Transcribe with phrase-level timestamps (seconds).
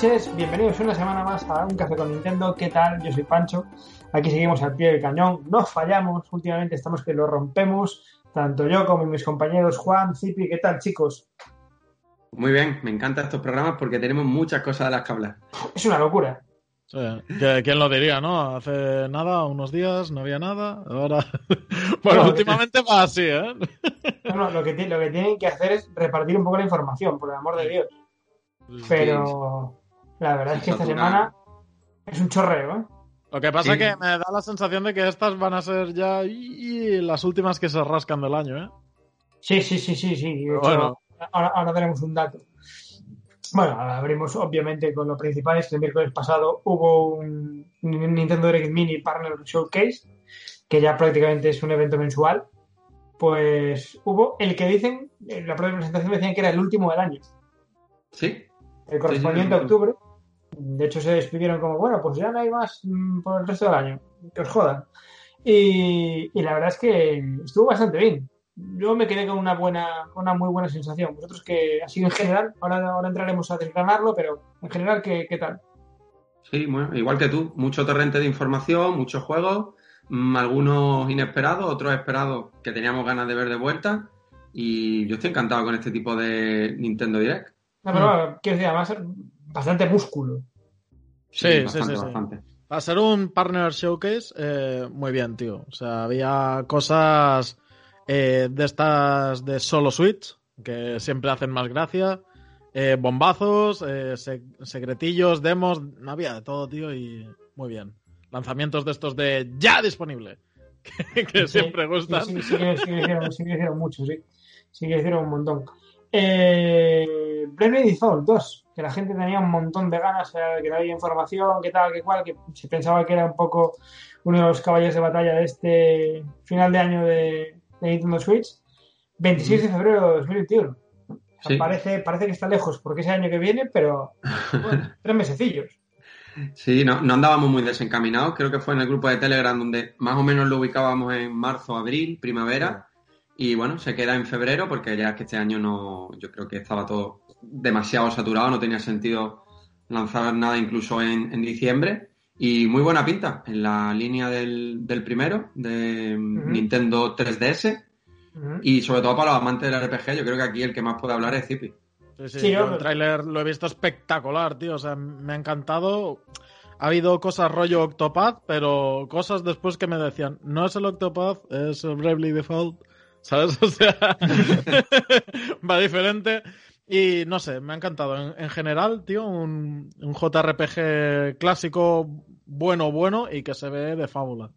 [0.00, 2.54] Buenas noches, bienvenidos una semana más a Un Café con Nintendo.
[2.54, 3.02] ¿Qué tal?
[3.02, 3.66] Yo soy Pancho.
[4.14, 5.42] Aquí seguimos al pie del cañón.
[5.50, 8.02] No fallamos, últimamente estamos que lo rompemos.
[8.32, 10.48] Tanto yo como mis compañeros Juan, Zipi.
[10.48, 11.28] ¿Qué tal, chicos?
[12.32, 15.36] Muy bien, me encantan estos programas porque tenemos muchas cosas de las que hablar.
[15.74, 16.40] Es una locura.
[16.86, 16.98] Sí,
[17.62, 18.56] ¿Quién lo diría, no?
[18.56, 20.82] Hace nada, unos días, no había nada.
[20.88, 21.26] Ahora.
[22.02, 23.54] bueno, No, últimamente va así, ¿eh?
[24.24, 27.18] No, no, lo, que, lo que tienen que hacer es repartir un poco la información,
[27.18, 27.86] por el amor de Dios.
[28.88, 29.79] Pero
[30.20, 31.34] la verdad es que esta semana
[32.06, 32.84] es un chorreo, ¿eh?
[33.32, 33.70] Lo que pasa Sí.
[33.72, 37.22] es que me da la sensación de que estas van a ser ya y las
[37.24, 38.68] últimas que se rascan del año, ¿eh?
[39.40, 40.44] Sí, sí, sí, sí, sí.
[40.44, 40.98] Hecho, bueno.
[41.32, 42.38] ahora, ahora tenemos un dato.
[43.52, 45.58] Bueno, ahora abrimos obviamente con lo principal.
[45.58, 50.08] Es que el miércoles pasado hubo un Nintendo Direct Mini Partner Showcase,
[50.68, 52.44] que ya prácticamente es un evento mensual.
[53.18, 57.00] Pues hubo el que dicen, en la propia presentación decían que era el último del
[57.00, 57.20] año,
[58.12, 58.44] ¿Sí?
[58.88, 59.62] el correspondiente sí, a sí.
[59.64, 59.94] octubre.
[60.62, 63.64] De hecho, se despidieron como, bueno, pues ya no hay más mm, por el resto
[63.64, 64.00] del año,
[64.34, 64.84] que os jodan.
[65.42, 68.28] Y, y la verdad es que estuvo bastante bien.
[68.76, 71.14] Yo me quedé con una buena, una muy buena sensación.
[71.14, 75.38] Vosotros que así en general, ahora, ahora entraremos a desgranarlo, pero en general, ¿qué, qué
[75.38, 75.60] tal?
[76.50, 77.52] Sí, bueno, igual que tú.
[77.56, 79.74] Mucho torrente de información, muchos juegos,
[80.08, 84.10] mm, algunos inesperados, otros esperados que teníamos ganas de ver de vuelta.
[84.52, 87.54] Y yo estoy encantado con este tipo de Nintendo Direct.
[87.82, 88.96] No, pero bueno, quiero decir, además,
[89.46, 90.42] bastante músculo.
[91.30, 92.04] Sí, sí, bastante, sí, sí.
[92.04, 92.40] bastante.
[92.68, 95.64] Para ser un partner showcase, eh, muy bien, tío.
[95.68, 97.58] O sea, había cosas
[98.06, 102.20] eh, de estas de solo Switch, que siempre hacen más gracia.
[102.72, 107.92] eh, bombazos, eh, se- secretillos, demos, no había de todo, tío, y muy bien.
[108.30, 110.38] Lanzamientos de estos de ya disponible,
[111.14, 112.24] que, que Sí, siempre gustan.
[112.24, 114.22] Sí, sí, sí, que- sí que hicieron, sí hicieron mucho, sí.
[114.70, 115.64] Sí que hicieron un montón.
[116.12, 120.32] Eh, Bravely Default 2, que la gente tenía un montón de ganas,
[120.62, 123.76] que no había información, que tal, que cual, que se pensaba que era un poco
[124.24, 128.46] uno de los caballos de batalla de este final de año de, de Nintendo Switch.
[129.18, 130.70] 26 de febrero de 2021.
[130.70, 130.72] O
[131.12, 131.56] sea, Sí.
[131.56, 134.12] parece, parece que está lejos porque es el año que viene, pero
[134.62, 135.70] bueno, tres mesecillos.
[136.54, 138.34] Sí, no, no andábamos muy desencaminados.
[138.34, 141.34] Creo que fue en el grupo de Telegram donde más o menos lo ubicábamos en
[141.34, 142.86] marzo, abril, primavera.
[143.42, 146.46] Y bueno, se queda en febrero porque ya es que este año no, yo creo
[146.46, 149.44] que estaba todo demasiado saturado, no tenía sentido
[149.88, 152.10] lanzar nada incluso en, en diciembre.
[152.38, 156.16] Y muy buena pinta en la línea del, del primero, de.
[156.18, 157.82] Nintendo 3DS.
[158.34, 158.60] Ujú.
[158.62, 161.00] Y sobre todo para los amantes del RPG, yo creo que aquí el que más
[161.00, 161.68] puede hablar es Zipi.
[162.18, 164.74] Sí, sí, Sí, yo yo- el tráiler lo he visto espectacular, tío.
[164.74, 166.18] O sea, me ha encantado.
[166.78, 171.50] Ha habido cosas rollo Octopath, pero cosas después que me decían, no es el Octopath,
[171.50, 172.78] es el Bravely Default.
[173.22, 173.58] ¿Sabes?
[173.62, 173.96] O sea,
[175.68, 176.42] va diferente.
[176.86, 178.16] Y no sé, me ha encantado.
[178.16, 182.08] En, en general, tío, un, un JRPG clásico
[182.46, 184.50] bueno, bueno y que se ve de fábula.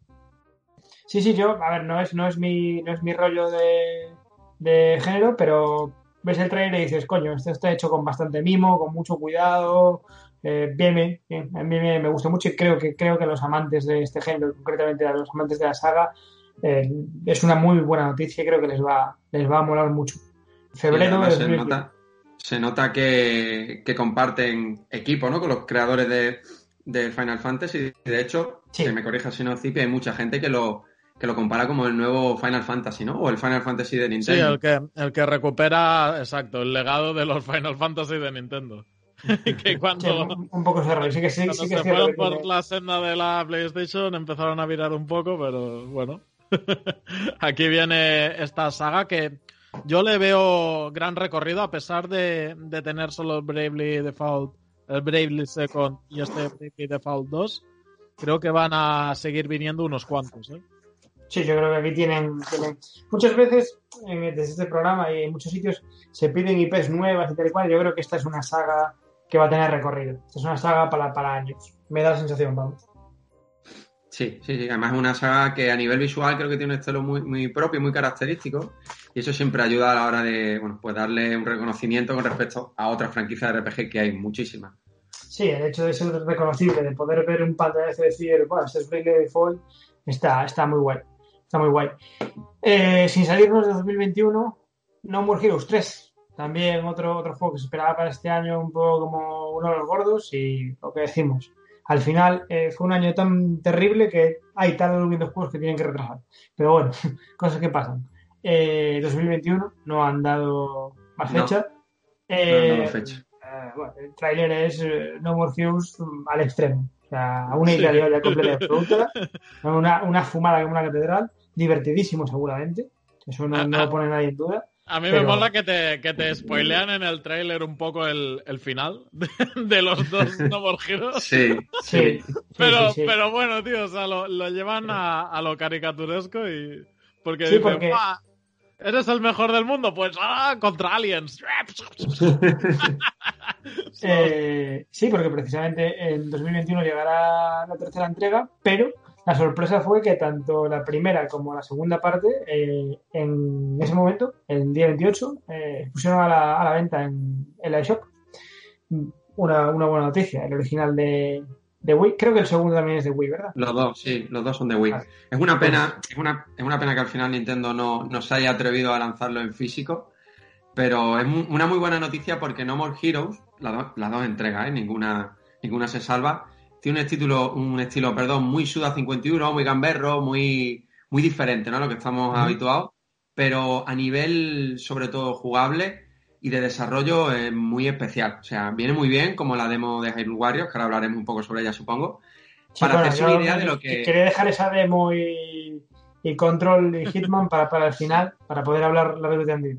[1.05, 4.09] Sí, sí, yo, a ver, no es, no es mi, no es mi rollo de,
[4.57, 5.93] de género, pero
[6.23, 10.01] ves el trailer y dices, coño, esto está hecho con bastante mimo, con mucho cuidado,
[10.41, 11.21] eh, bien,
[11.55, 14.21] a mí me, me gustó mucho y creo que, creo que los amantes de este
[14.21, 16.13] género, concretamente a los amantes de la saga,
[16.61, 16.89] eh,
[17.25, 20.15] es una muy buena noticia y creo que les va, les va a molar mucho.
[20.73, 21.63] Febrero se 2021.
[21.63, 21.91] nota,
[22.37, 25.39] se nota que, que comparten equipo, ¿no?
[25.39, 26.39] Con los creadores de,
[26.85, 27.93] de Final Fantasy.
[28.03, 28.83] De hecho, Sí.
[28.83, 30.83] que me corrija si no, Zipi, hay mucha gente que lo,
[31.19, 33.19] que lo compara como el nuevo Final Fantasy, ¿no?
[33.19, 34.53] O el Final Fantasy de Sí, Nintendo.
[34.53, 38.83] el que, el que recupera, exacto, el legado de los Final Fantasy de Nintendo.
[39.63, 40.05] que cuando...
[40.07, 42.63] Sí, un, un poco rollo, sí que sí, Cuando sí que se fueron por la
[42.63, 46.19] senda de la PlayStation empezaron a virar un poco, pero bueno.
[47.39, 49.39] Aquí viene esta saga que
[49.85, 54.55] yo le veo gran recorrido a pesar de, de tener solo el Bravely Default,
[54.87, 57.65] el Bravely Second y este Bravely Default 2.
[58.17, 60.49] Creo que van a seguir viniendo unos cuantos.
[60.51, 60.61] ¿eh?
[61.27, 62.39] Sí, yo creo que aquí tienen,
[63.11, 67.35] muchas veces en, desde este programa y en muchos sitios se piden IPs nuevas y
[67.35, 67.69] tal y cual.
[67.69, 68.93] Yo creo que esta es una saga
[69.27, 70.19] que va a tener recorrido.
[70.29, 71.73] Es una saga para, para años.
[71.89, 72.85] Me da la sensación, vamos.
[74.13, 74.69] Sí, sí, sí.
[74.69, 77.47] Además es una saga que a nivel visual creo que tiene un estilo muy, muy
[77.47, 78.73] propio, muy característico.
[79.11, 82.75] Y eso siempre ayuda a la hora de, bueno, pues darle un reconocimiento con respecto
[82.77, 84.75] a otras franquicias de RPG que hay muchísimas.
[85.09, 88.81] Sí, el hecho de ser reconocible, de poder ver un pantallazo y decir, bueno, este
[88.81, 89.63] es Bravely Default,
[90.05, 90.99] está, está muy guay.
[91.41, 91.89] Está muy guay.
[92.61, 94.57] Eh, sin salirnos de 2021,
[95.01, 96.13] No More Heroes 3.
[96.37, 99.77] También otro, otro juego que se esperaba para este año, un poco como uno de
[99.77, 101.51] los gordos, y lo que decimos.
[101.85, 105.83] Al final eh, fue un año tan terrible que hay tal videojuegos que tienen que
[105.83, 106.19] retrasar.
[106.55, 106.91] Pero bueno,
[107.37, 108.07] cosas que pasan.
[108.41, 111.59] Eh, 2021 no han dado más fecha.
[111.69, 111.83] No,
[112.27, 113.17] Eh, no, no, fecha.
[113.17, 116.89] eh, bueno, el tráiler es eh, No More mm, al extremo.
[117.05, 119.11] O sea, una idea de olla completa absoluta,
[119.63, 122.89] una, una fumada como una catedral, divertidísimo seguramente.
[123.27, 124.65] Eso no, no lo pone nadie en duda.
[124.85, 128.05] A mí Pero- me mola que te, que te spoilean en el tráiler un poco
[128.05, 131.23] el, el final de, de los dos No More Heroes.
[131.23, 132.19] Sí, Sí,
[132.57, 133.03] Pero, sí, sí.
[133.07, 136.85] pero bueno, tío, o sea, lo, lo llevan a, a lo caricaturesco y.
[137.23, 138.17] Porque Sí, dicen, porque- "Buah,
[138.79, 139.93] ¿Eres el mejor del mundo?
[139.93, 141.39] Pues ah, contra aliens.
[144.01, 148.91] Eh, sí, porque precisamente en 2021 llegará la tercera entrega, pero
[149.25, 154.33] la sorpresa fue que tanto la primera como la segunda parte, eh, en ese momento,
[154.47, 158.03] el día 28, eh, pusieron a la, a la venta en, en la eShop.
[159.35, 161.43] Una, una buena noticia, el original de,
[161.79, 162.15] de Wii.
[162.17, 163.51] Creo que el segundo también es de Wii, ¿verdad?
[163.55, 164.91] Los dos, sí, los dos son de Wii.
[164.91, 165.05] Vale.
[165.31, 168.35] Es una pena, es una, es una pena que al final Nintendo no, no se
[168.35, 170.11] haya atrevido a lanzarlo en físico,
[170.75, 174.67] pero es una muy buena noticia porque No More Heroes, las dos, las dos entregas,
[174.67, 174.71] ¿eh?
[174.71, 176.47] ninguna, ninguna se salva,
[176.83, 181.77] tiene un estilo, un estilo, perdón, muy Suda 51, muy gamberro, muy, muy diferente, ¿no?
[181.77, 182.89] A lo que estamos habituados,
[183.33, 186.01] pero a nivel, sobre todo, jugable
[186.41, 188.39] y de desarrollo es muy especial.
[188.41, 191.23] O sea, viene muy bien, como la demo de Hyrule Warriors, que ahora hablaremos un
[191.23, 192.19] poco sobre ella, supongo.
[192.73, 195.81] Sí, Para bueno, hacerse una idea de lo que- Quería dejar esa demo y,
[196.21, 199.77] y Control y Hitman para, para el final, para poder hablar la vez de.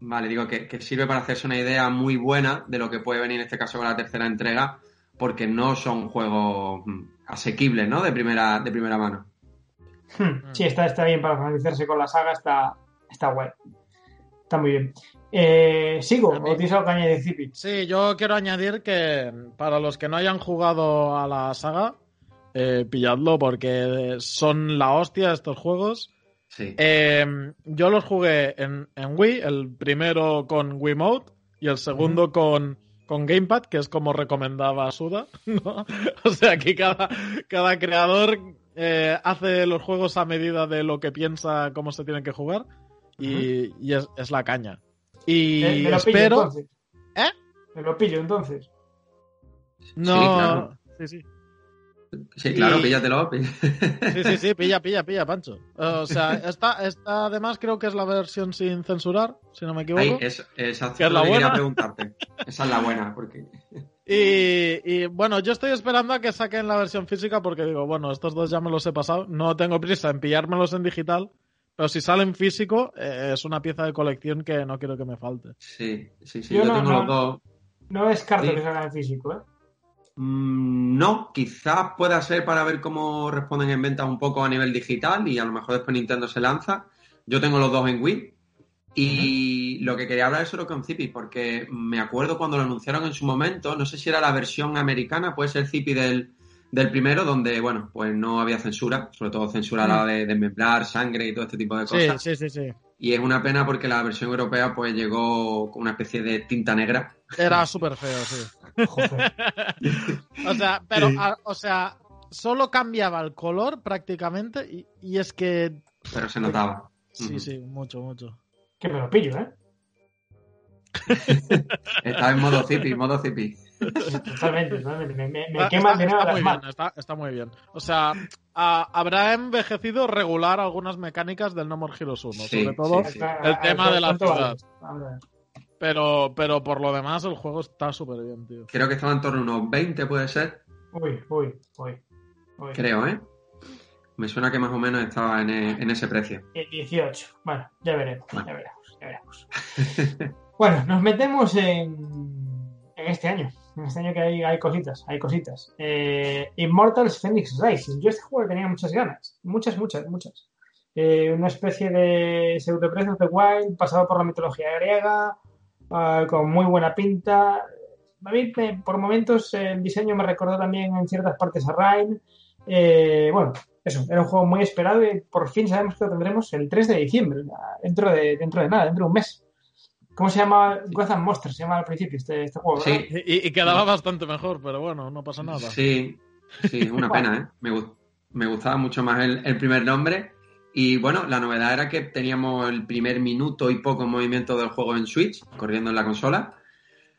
[0.00, 3.20] Vale, digo que, que sirve para hacerse una idea muy buena de lo que puede
[3.20, 4.80] venir en este caso con la tercera entrega,
[5.18, 8.02] porque no son juegos mm, asequibles, ¿no?
[8.02, 9.26] De primera, de primera mano.
[10.18, 12.74] Hmm, Sí, está, está bien para familiarizarse con la saga, está,
[13.10, 13.48] está guay.
[14.42, 14.92] Está muy bien.
[15.30, 16.28] Eh, ¿Sigo?
[16.28, 17.50] ¿O tienes algo que añadir, Zipi?
[17.54, 21.94] Sí, yo quiero añadir que para los que no hayan jugado a la saga,
[22.52, 26.12] eh, pilladlo porque son la hostia estos juegos.
[26.48, 26.74] Sí.
[26.76, 27.24] Eh,
[27.64, 32.78] yo los jugué en, en Wii, el primero con Wiimote y el segundo con,
[33.12, 35.26] con Gamepad, que es como recomendaba Suda.
[35.44, 35.84] ¿no?
[36.24, 37.10] O sea, aquí cada,
[37.46, 38.38] cada creador
[38.74, 42.64] eh, hace los juegos a medida de lo que piensa cómo se tienen que jugar
[43.18, 44.80] y, y es, es la caña.
[45.26, 46.36] Y Eh, me lo pillo espero...
[46.36, 46.66] entonces.
[47.14, 47.30] ¿Eh?
[47.74, 48.70] Me lo pillo entonces.
[49.94, 50.78] No, Sí, claro.
[51.00, 51.22] sí, sí.
[52.36, 53.30] Sí, claro, y- píllatelo.
[53.32, 55.58] Sí, sí, sí, pilla, pilla, pilla, Pancho.
[55.76, 59.82] O sea, esta, esta además creo que es la versión sin censurar, si no me
[59.82, 60.02] equivoco.
[60.02, 61.52] Ahí, es, esa ¿Que es la que buena?
[61.52, 62.14] preguntarte.
[62.46, 63.46] Esa es la buena, porque
[64.04, 68.10] Y, y, bueno, yo estoy esperando a que saquen la versión física porque digo, bueno,
[68.10, 69.26] estos dos ya me los he pasado.
[69.28, 71.30] No tengo prisa en pillármelos en digital,
[71.76, 75.16] pero si salen físico, eh, es una pieza de colección que no quiero que me
[75.16, 75.50] falte.
[75.58, 76.52] sí, sí, sí.
[76.54, 77.40] Yo Yo, no- tengo no- los dos.
[77.90, 78.54] No descarto Sí.
[78.54, 79.36] que salga en físico, ¿eh?
[80.16, 84.72] Mm, No, quizás pueda ser para ver cómo responden en ventas un poco a nivel
[84.72, 86.86] digital y a lo mejor después Nintendo se lanza.
[87.26, 88.34] Yo tengo los dos en Wii
[88.94, 93.04] y lo que quería hablar es sobre con Zippy porque me acuerdo cuando lo anunciaron
[93.04, 96.32] en su momento, no sé si era la versión americana, puede ser Zippy del,
[96.70, 100.26] del primero, donde, bueno, pues no había censura, sobre todo censura a la hora de
[100.26, 102.22] desmembrar, sangre y todo este tipo de Sí, cosas.
[102.22, 102.72] sí, sí, sí.
[102.98, 106.74] Y es una pena porque la versión europea pues llegó con una especie de tinta
[106.74, 107.14] negra.
[107.36, 108.61] Era súper feo, sí.
[108.86, 109.32] Joder.
[110.48, 111.96] O sea, pero, a- o sea,
[112.30, 115.82] solo cambiaba el color prácticamente y, y es que...
[116.12, 116.90] Pero se notaba.
[117.12, 118.38] Sí, sí, mucho, mucho.
[118.78, 119.48] que me lo pillo, ¿eh?
[122.04, 123.56] Estaba en modo zippy, modo zippy.
[123.78, 125.14] Totalmente, totalmente.
[125.14, 127.30] Me, me, me Está- quema está- de nada está las muy bien, está, está muy
[127.32, 127.50] bien.
[127.72, 128.12] O sea,
[128.54, 133.18] a- habrá envejecido regular algunas mecánicas del No More Heroes 1, Sí, sobre todo, sí,
[133.18, 133.20] sí.
[133.42, 134.56] El tema de la ¿Cuánto ciudad.
[134.80, 135.18] vale?
[135.82, 138.66] Pero, pero por lo demás el juego está súper bien, tío.
[138.70, 140.62] Creo que estaba en torno a unos 20, puede ser.
[140.92, 142.00] Uy, uy, uy.
[142.58, 142.72] uy.
[142.72, 143.18] Creo, ¿eh?
[144.16, 146.40] Me suena que más o menos estaba en, e- en ese precio.
[146.54, 147.26] Eh, 18.
[147.42, 148.46] Bueno, ya veremos, Bueno.
[148.46, 149.48] ya veremos, ya veremos.
[150.56, 151.96] bueno, nos metemos en,
[152.94, 153.50] en este año.
[153.76, 155.74] En este año que hay, hay cositas, hay cositas.
[155.78, 158.00] Eh, Immortals Phoenix Rising.
[158.00, 159.36] Yo este juego tenía muchas ganas.
[159.42, 160.48] Muchas, muchas, muchas.
[160.94, 165.38] Eh, una especie de pseudo the Wild pasado por la mitología griega,
[165.92, 167.56] ah, con muy buena pinta.
[168.24, 172.18] A mí, me- por momentos, el diseño me recordó también en ciertas partes a Rhyme.
[172.66, 173.52] Eh, bueno,
[173.84, 176.86] eso, era un juego muy esperado y por fin sabemos que lo tendremos el 3
[176.88, 177.42] de diciembre,
[177.82, 179.44] dentro de, dentro de nada, dentro de un mes.
[180.14, 180.80] ¿Cómo se llama?
[180.92, 183.00] Gotham Monsters se llama al principio este, este juego, ¿verdad?
[183.08, 185.58] Sí, Y, y quedaba bastante mejor, pero bueno, no pasa nada.
[185.58, 186.16] sí,
[186.68, 187.46] sí, es una pena, ¿eh?
[187.60, 187.82] Me,
[188.30, 190.32] me gustaba mucho más el, el primer nombre.
[190.74, 194.96] Y bueno, la novedad era que teníamos el primer minuto y poco movimiento del juego
[194.96, 196.54] en Switch, corriendo en la consola.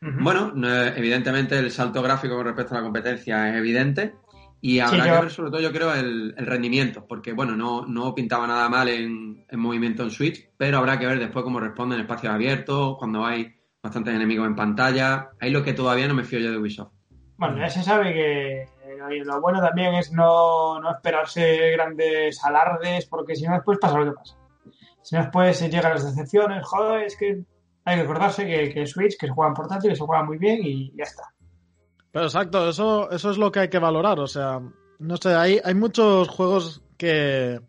[0.01, 4.15] Bueno, no- evidentemente el salto gráfico con respecto a la competencia es evidente
[4.59, 7.85] y habrá yo- que ver sobre todo yo creo el, el rendimiento, porque bueno, no,
[7.85, 11.59] no pintaba nada mal en, en movimiento en Switch, pero habrá que ver después cómo
[11.61, 15.29] responde en espacios abiertos, cuando hay bastantes enemigos en pantalla.
[15.39, 16.91] Ahí lo que todavía no me fío yo de Ubisoft.
[17.37, 18.65] Bueno, ya se sabe que
[19.09, 23.97] eh, lo bueno también es no, no esperarse grandes alardes, porque si no después pasa
[23.97, 24.37] lo que pasa.
[25.01, 27.43] Si no después se llegan las decepciones, joder, es que
[27.85, 30.37] hay que acordarse que, que Switch, que se juega en portátil, que se juega muy
[30.37, 31.23] bien y ya está.
[32.11, 34.19] Pero exacto, eso, eso es lo que hay que valorar.
[34.19, 34.61] O sea,
[34.99, 37.59] no sé, hay, hay muchos juegos que,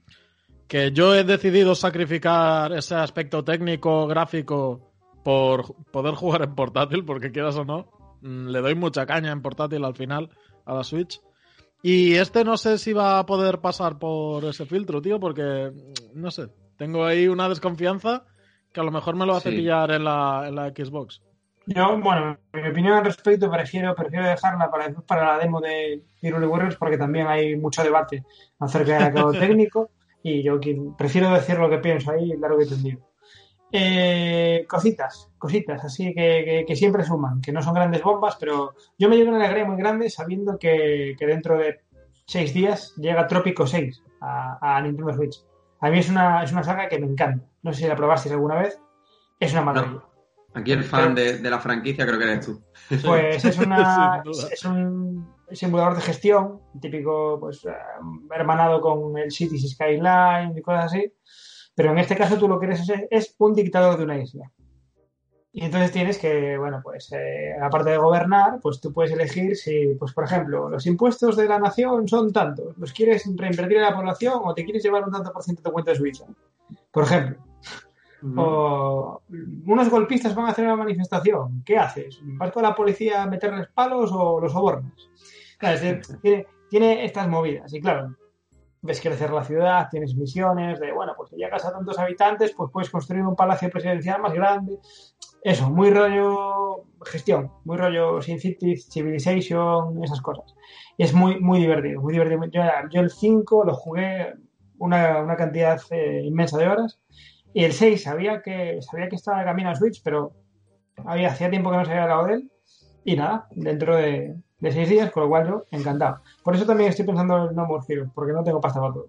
[0.69, 4.93] que yo he decidido sacrificar ese aspecto técnico, gráfico,
[5.25, 7.89] por poder jugar en portátil, porque quieras o no,
[8.21, 10.31] mm, le doy mucha caña en portátil al final
[10.65, 11.21] a la Switch.
[11.83, 16.21] Y este no sé si va a poder pasar por ese filtro, tío, porque, mm,
[16.21, 18.25] no sé, tengo ahí una desconfianza
[18.73, 19.57] que a lo mejor me lo hace Sí.
[19.57, 21.23] pillar en la, en la Xbox.
[21.67, 26.47] Yo, bueno, mi opinión al respecto prefiero, prefiero dejarla para, para la demo de Hyrule
[26.47, 28.23] Warriors porque también hay mucho debate
[28.59, 29.91] acerca del acabado técnico
[30.23, 30.59] y yo
[30.99, 32.99] prefiero decir lo que pienso ahí largo y tendido.
[33.77, 38.75] Eh, cositas, cositas, así que, que- que siempre suman, que no son grandes bombas, pero
[38.97, 41.81] yo me llevo una alegría muy grande sabiendo que, que dentro de
[42.25, 45.43] seis días llega Trópico 6 a, a Nintendo Switch.
[45.81, 47.45] A mí es una, es una saga que me encanta.
[47.65, 48.79] No sé si la probasteis alguna vez.
[49.41, 50.03] Es una maravilla.
[50.55, 52.63] Aquí el fan de, de la franquicia creo que eres tú.
[53.05, 57.73] Pues es una es un simulador de gestión, típico pues eh,
[58.33, 61.13] hermanado con el Cities Skyline y cosas así.
[61.75, 64.51] Pero en este caso tú lo que eres es, es un dictador de una isla.
[65.57, 69.95] Y entonces tienes que, bueno, pues eh, aparte de gobernar, pues tú puedes elegir si,
[69.95, 73.95] pues por ejemplo, los impuestos de la nación son tantos, ¿los quieres reinvertir en la
[73.95, 76.25] población o te quieres llevar un tanto por ciento de cuenta de Suiza?
[76.91, 77.39] Por ejemplo.
[78.37, 81.63] O unos golpistas van a hacer una manifestación.
[81.65, 82.19] ¿Qué haces?
[82.23, 84.93] ¿Vas con la policía a meterles palos o los sobornas?
[85.59, 87.73] Claro, es decir, tiene, tiene estas movidas.
[87.75, 88.17] Y claro,
[88.85, 92.71] ves crecer la ciudad, tienes misiones de, bueno, pues si llegas a tantos habitantes, pues
[92.71, 94.79] puedes construir un palacio presidencial más grande.
[95.43, 100.55] Eso, muy rollo gestión, muy rollo Sin Cities, Civilization, esas cosas.
[100.99, 102.45] Es muy, muy divertido, muy divertido.
[102.51, 104.35] Yo, yo el 5 lo jugué
[104.79, 107.01] una, una cantidad eh, inmensa de horas.
[107.55, 110.33] Y el 6 sabía que, sabía que estaba de camino a Switch, pero
[111.07, 112.51] había, hacía tiempo que no se había hablado de él.
[113.05, 116.23] Y nada, dentro de, de seis días, con lo cual yo encantado.
[116.43, 119.09] Por eso también estoy pensando en No More Heroes, porque no tengo pasta para todo.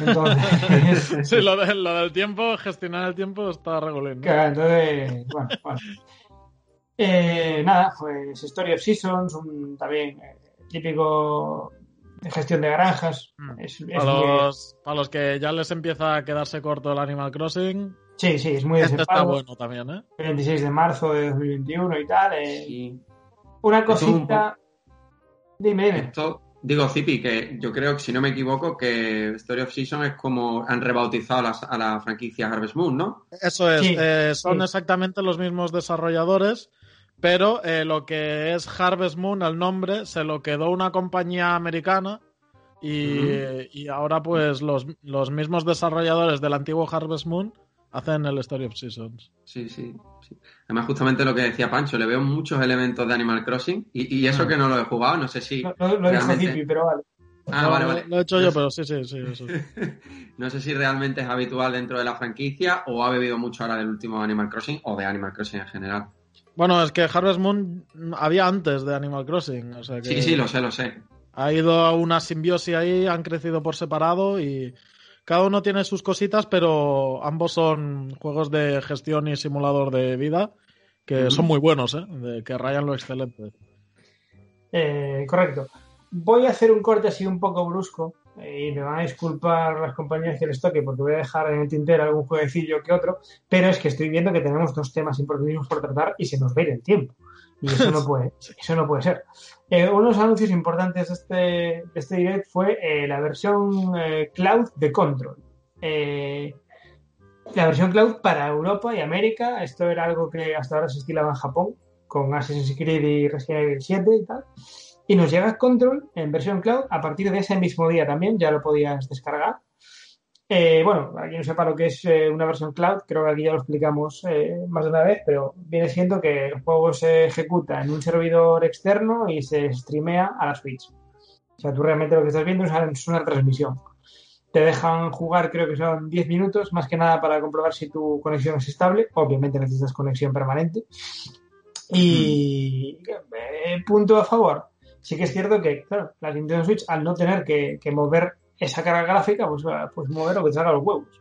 [0.00, 4.16] Entonces, Sí, lo, de- lo del tiempo, gestionar el tiempo está regulín.
[4.16, 4.20] ¿no?
[4.22, 5.78] claro, entonces bueno, bueno.
[6.98, 10.36] Eh, nada, pues Story of Seasons, un también eh,
[10.68, 11.72] típico
[12.20, 13.32] de gestión de granjas.
[13.38, 13.60] Mm.
[13.60, 14.12] Es, es Para
[14.44, 18.50] los, para los que ya les empieza a quedarse corto el Animal Crossing, sí, sí,
[18.50, 20.02] es muy este está bueno también, ¿eh?
[20.18, 22.32] El 26 de marzo de 2021 y tal.
[22.34, 23.00] eh, Sí.
[23.62, 24.58] Una es un cosita.
[25.58, 25.98] Dime, dime.
[25.98, 30.04] Esto, digo, Zipi, que yo creo que, si no me equivoco, que Story of Season
[30.04, 33.26] es como han rebautizado a la, a la franquicia Harvest Moon, ¿no?
[33.30, 34.64] Eso es, Sí, eh, son sí.
[34.64, 36.70] exactamente los mismos desarrolladores,
[37.20, 42.20] pero eh, lo que es Harvest Moon, el nombre, se lo quedó una compañía americana
[42.80, 47.54] y, y ahora pues los, los mismos desarrolladores del antiguo Harvest Moon
[47.92, 49.30] hacen el Story of Seasons.
[49.44, 49.94] Sí, sí,
[50.28, 50.36] sí.
[50.66, 54.26] Además, justamente lo que decía Pancho, le veo muchos elementos de Animal Crossing y, y
[54.26, 54.48] eso Ah.
[54.48, 55.62] que no lo he jugado, no sé si...
[55.78, 57.02] Realmente- Zipi, pero vale.
[57.50, 58.04] Ah, No, vale, lo- vale.
[58.08, 59.18] Lo he hecho yo, pero sí, sí, sí.
[59.32, 59.46] eso.
[60.38, 63.76] no sé si realmente es habitual dentro de la franquicia o ha bebido mucho ahora
[63.76, 66.06] del último Animal Crossing o de Animal Crossing en general.
[66.54, 67.84] Bueno, es que Harvest Moon
[68.16, 71.02] había antes de Animal Crossing, o sea que Sí, sí, lo sé, lo sé.
[71.34, 74.72] ha ido a una simbiosis ahí, han crecido por separado y
[75.24, 80.52] cada uno tiene sus cositas, pero ambos son juegos de gestión y simulador de vida
[81.04, 82.04] que son muy buenos, ¿eh?
[82.08, 83.52] De que rayan lo excelente.
[84.70, 85.66] Eh, correcto.
[86.10, 89.80] Voy a hacer un corte así un poco brusco eh, y me van a disculpar
[89.80, 92.92] las compañías que les toque porque voy a dejar en el tintero algún jueguecillo que
[92.92, 96.38] otro, pero es que estoy viendo que tenemos dos temas importantísimos por tratar y se
[96.38, 97.14] nos va a ir el tiempo.
[97.60, 99.24] Y eso no puede, eso no puede ser.
[99.74, 103.94] Eh, uno de los anuncios importantes de este, de este direct fue eh, la versión
[103.96, 105.42] eh, cloud de Control.
[105.80, 106.54] Eh,
[107.54, 109.64] la versión cloud para Europa y América.
[109.64, 111.74] Esto era algo que hasta ahora se estilaba en Japón
[112.06, 114.44] con Assassin's Creed y Resident Evil 7 y tal.
[115.06, 118.50] Y nos llega Control en versión cloud a partir de ese mismo día también, ya
[118.50, 119.56] lo podías descargar.
[120.54, 123.30] Eh, bueno, para quien no sepa lo que es eh, una versión cloud, creo que
[123.30, 126.92] aquí ya lo explicamos eh, más de una vez, pero viene siendo que el juego
[126.92, 130.90] se ejecuta en un servidor externo y se streamea a la Switch.
[130.92, 133.80] O sea, tú realmente lo que estás viendo es una, transmisión.
[134.52, 138.20] Te dejan jugar, creo que son 10 minutos, más que nada para comprobar si tu
[138.20, 139.08] conexión es estable.
[139.14, 140.84] Obviamente necesitas conexión permanente.
[141.88, 144.66] Y eh, punto a favor.
[145.00, 148.34] Sí que es cierto que, claro, la Nintendo Switch, al no tener que, que mover
[148.62, 151.20] esa carga gráfica, pues, va, pues mover lo que salga los huevos.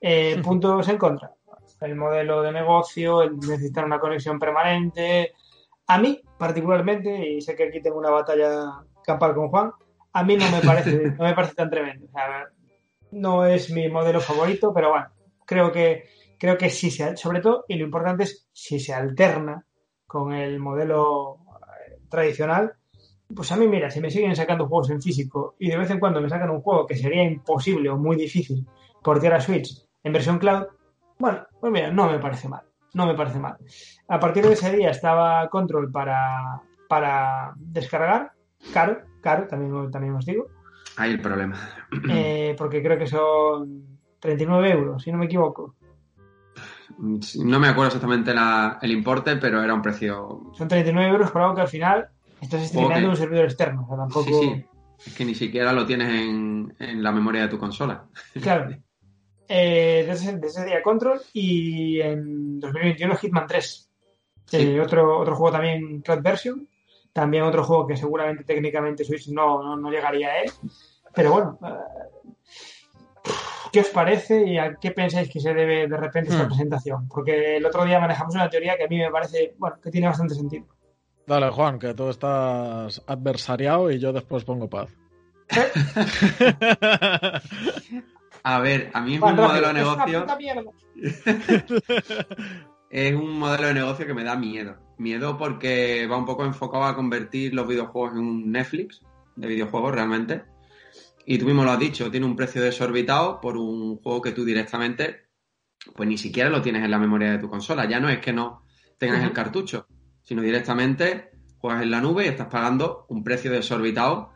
[0.00, 1.32] Eh, puntos en contra.
[1.80, 5.32] el modelo de negocio, el necesitar una conexión permanente.
[5.86, 9.72] A mí, particularmente, y sé que aquí tengo una batalla campal con Juan,
[10.12, 12.08] a mí no me parece, no me parece tan tremendo.
[13.12, 15.06] no es mi modelo favorito, pero bueno,
[15.46, 16.08] creo que,
[16.38, 19.64] creo que sí se, sobre todo, y lo importante es si se alterna
[20.06, 21.38] con el modelo
[21.88, 22.74] eh, tradicional,
[23.34, 25.98] pues a mí, mira, si me siguen sacando juegos en físico y de vez en
[25.98, 28.66] cuando me sacan un juego que sería imposible o muy difícil
[29.02, 30.66] portear a Switch en versión cloud,
[31.18, 32.62] bueno, pues mira, no me parece mal.
[32.94, 33.56] No me parece mal.
[34.08, 38.32] A partir de ese día estaba Control para, para descargar.
[38.72, 40.46] Caro, caro, también, también os digo.
[40.96, 41.56] Ahí el problema.
[42.10, 45.74] Eh, porque creo que son 39 euros, si no me equivoco.
[46.98, 48.32] No me acuerdo exactamente
[48.82, 50.52] el importe, pero era un precio.
[50.52, 52.08] Son 39 euros por algo que al final
[52.42, 53.86] estás streamando un servidor externo.
[53.88, 54.24] tampoco...
[54.24, 54.64] Sí, sí.
[55.06, 58.04] Es que ni siquiera lo tienes en, en la memoria de tu consola.
[58.40, 58.76] Claro.
[59.48, 63.90] Eh, desde, ese día Control y en 2021 Hitman 3.
[64.52, 66.68] Eh, otro, otro juego también Cloud Version.
[67.12, 70.50] También otro juego que seguramente técnicamente Switch no, no, llegaría a él.
[71.14, 73.30] Pero bueno, eh,
[73.70, 76.48] ¿qué os parece y a qué pensáis que se debe de repente esta hmm.
[76.48, 77.08] presentación?
[77.08, 80.06] Porque el otro día manejamos una teoría que a mí me parece, bueno, que tiene
[80.06, 80.64] bastante sentido.
[81.26, 84.90] Dale, Juan, que tú estás adversariado y yo después pongo paz.
[88.44, 90.26] A ver, a mí es un modelo de negocio.
[92.90, 94.78] es un modelo de negocio que me da miedo.
[94.98, 99.00] Miedo porque va un poco enfocado a convertir los videojuegos en un Netflix
[99.36, 100.42] de videojuegos realmente.
[101.24, 104.44] Y tú mismo lo has dicho, tiene un precio desorbitado por un juego que tú
[104.44, 105.28] directamente,
[105.94, 107.88] pues ni siquiera lo tienes en la memoria de tu consola.
[107.88, 108.64] Ya no es que no
[108.98, 109.86] tengas el cartucho,
[110.22, 114.32] sino directamente juegas en la nube y estás pagando un precio desorbitado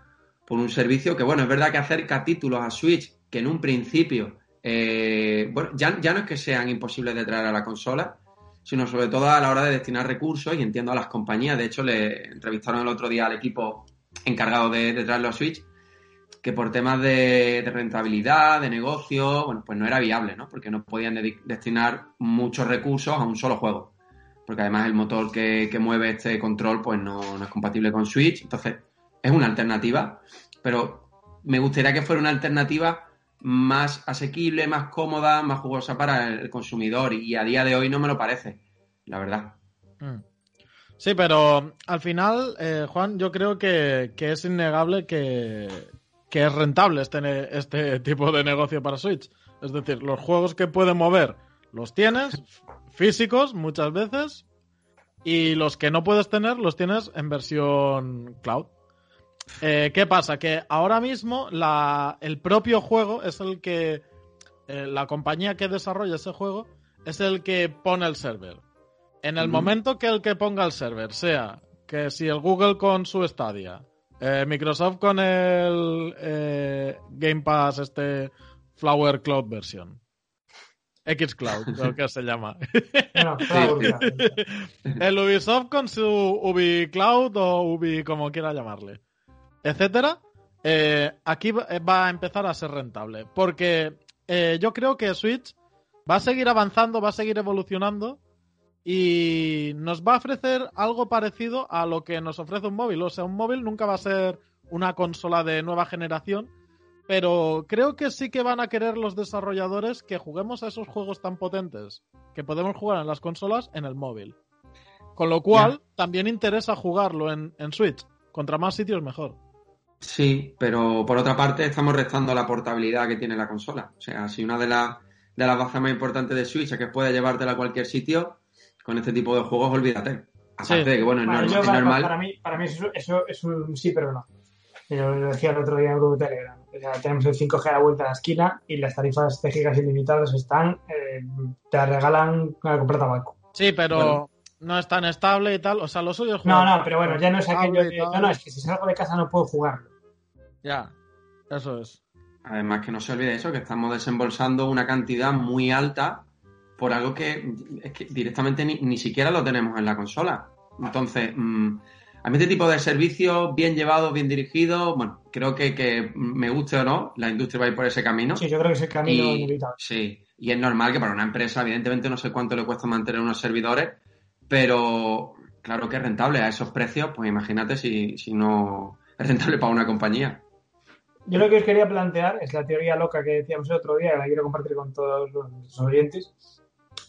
[0.47, 3.61] por un servicio que, bueno, es verdad que acerca títulos a Switch que en un
[3.61, 8.19] principio, eh, bueno, ya, ya no es que sean imposibles de traer a la consola,
[8.63, 11.59] sino sobre todo a la hora de destinar recursos y entiendo a las compañías.
[11.59, 13.87] De hecho, le entrevistaron el otro día al equipo
[14.25, 15.65] encargado de, traerlo a Switch,
[16.43, 20.49] que por temas de, rentabilidad, de negocio, bueno, pues no era viable, ¿no?
[20.49, 23.96] Porque no podían destinar muchos recursos a un solo juego.
[24.47, 28.43] Porque además el motor que, mueve este control, pues no, es compatible con Switch.
[28.43, 28.77] Entonces,
[29.23, 30.21] es una alternativa,
[30.63, 31.11] pero
[31.43, 33.09] me gustaría que fuera una alternativa
[33.41, 37.99] más asequible, más cómoda, más jugosa para el consumidor y a día de hoy no
[37.99, 38.61] me lo parece,
[39.05, 39.55] la verdad.
[40.01, 40.23] Mm.
[40.99, 45.69] Sí, pero al final, eh, Juan, yo creo que, es innegable que,
[46.31, 49.31] es rentable este, este tipo de negocio para Switch.
[49.63, 51.37] Es decir, los juegos que pueden mover
[51.73, 52.43] los tienes
[52.97, 54.47] físicos muchas veces
[55.23, 58.67] y los que no puedes tener los tienes en versión cloud.
[59.61, 60.39] Eh, ¿Qué pasa?
[60.39, 61.49] Que ahora mismo
[62.21, 64.03] el propio juego es el que.
[64.69, 66.67] Eh, la compañía que desarrolla ese juego
[67.05, 68.57] es el que pone el server.
[69.23, 73.07] En el momento que el que ponga el server sea que si el Google con
[73.07, 73.85] su Stadia,
[74.21, 76.15] eh, Microsoft con el
[77.11, 78.33] Game Pass, este
[78.75, 80.01] Flower Cloud version,
[81.07, 82.57] Xcloud, que se llama.
[85.01, 89.01] el Ubisoft con su UbiCloud o Ubi como quiera llamarle
[89.67, 90.21] etcétera,
[90.63, 93.27] eh, aquí eh, va a empezar a ser rentable.
[93.35, 95.55] Porque eh, yo creo que Switch
[96.09, 98.21] va a seguir avanzando, va a seguir evolucionando
[98.85, 103.03] y nos va a ofrecer algo parecido a lo que nos ofrece un móvil.
[103.03, 104.39] O sea, un móvil nunca va a ser
[104.71, 106.49] una consola de nueva generación,
[107.07, 111.21] pero creo que sí que van a querer los desarrolladores que juguemos a esos juegos
[111.21, 112.03] tan potentes
[112.35, 114.35] que podemos jugar en las consolas en el móvil.
[115.15, 118.05] Con lo cual, también interesa jugarlo en Switch.
[118.33, 119.35] Contra más sitios, mejor.
[120.01, 123.93] Sí, pero por otra parte estamos restando la portabilidad que tiene la consola.
[123.97, 124.99] O sea, si una de, las
[125.35, 128.41] de las bazas más importantes de Switch es que puede llevártela a cualquier sitio,
[128.85, 130.27] con este tipo de juegos olvídate.
[130.59, 132.03] Aparte de que, bueno, es, normal.
[132.03, 134.27] Para mí, para mí eso, es un sí, pero no.
[134.89, 136.59] Yo lo decía el otro día en el grupo de Telegram.
[136.77, 139.51] O sea, tenemos el 5G a la vuelta de la esquina y las tarifas de
[139.51, 141.25] gigas ilimitadas están, eh,
[141.71, 143.37] te regalan a comprar tabaco.
[143.53, 144.29] Sí, pero
[144.61, 145.81] no es tan estable y tal.
[145.81, 147.83] O sea, lo suyo es No, no, pero bueno, ya no es aquello.
[148.13, 149.91] no, no, es que si salgo de casa no puedo jugarlo.
[150.63, 150.93] Ya,
[151.51, 152.03] eso es.
[152.45, 156.25] Además que no se olvide eso, que estamos desembolsando una cantidad muy alta
[156.79, 160.49] por algo que, es que directamente ni, siquiera lo tenemos en la consola.
[160.79, 161.79] Entonces, mm,
[162.27, 166.51] a mí este tipo de servicios bien llevados, bien dirigidos, bueno, creo que, que, me
[166.51, 168.37] guste o no, la industria va a ir por ese camino.
[168.37, 169.77] Sí, yo creo que ese camino inevitable.
[169.79, 173.21] Sí, y es normal que para una empresa, evidentemente no sé cuánto le cuesta mantener
[173.21, 173.91] unos servidores,
[174.49, 179.59] pero claro que es rentable a esos precios, pues imagínate si, si no es rentable
[179.59, 180.43] para una compañía.
[181.27, 184.11] Yo lo que os quería plantear es la teoría loca que decíamos el otro día,
[184.11, 186.35] que la quiero compartir con todos los oyentes.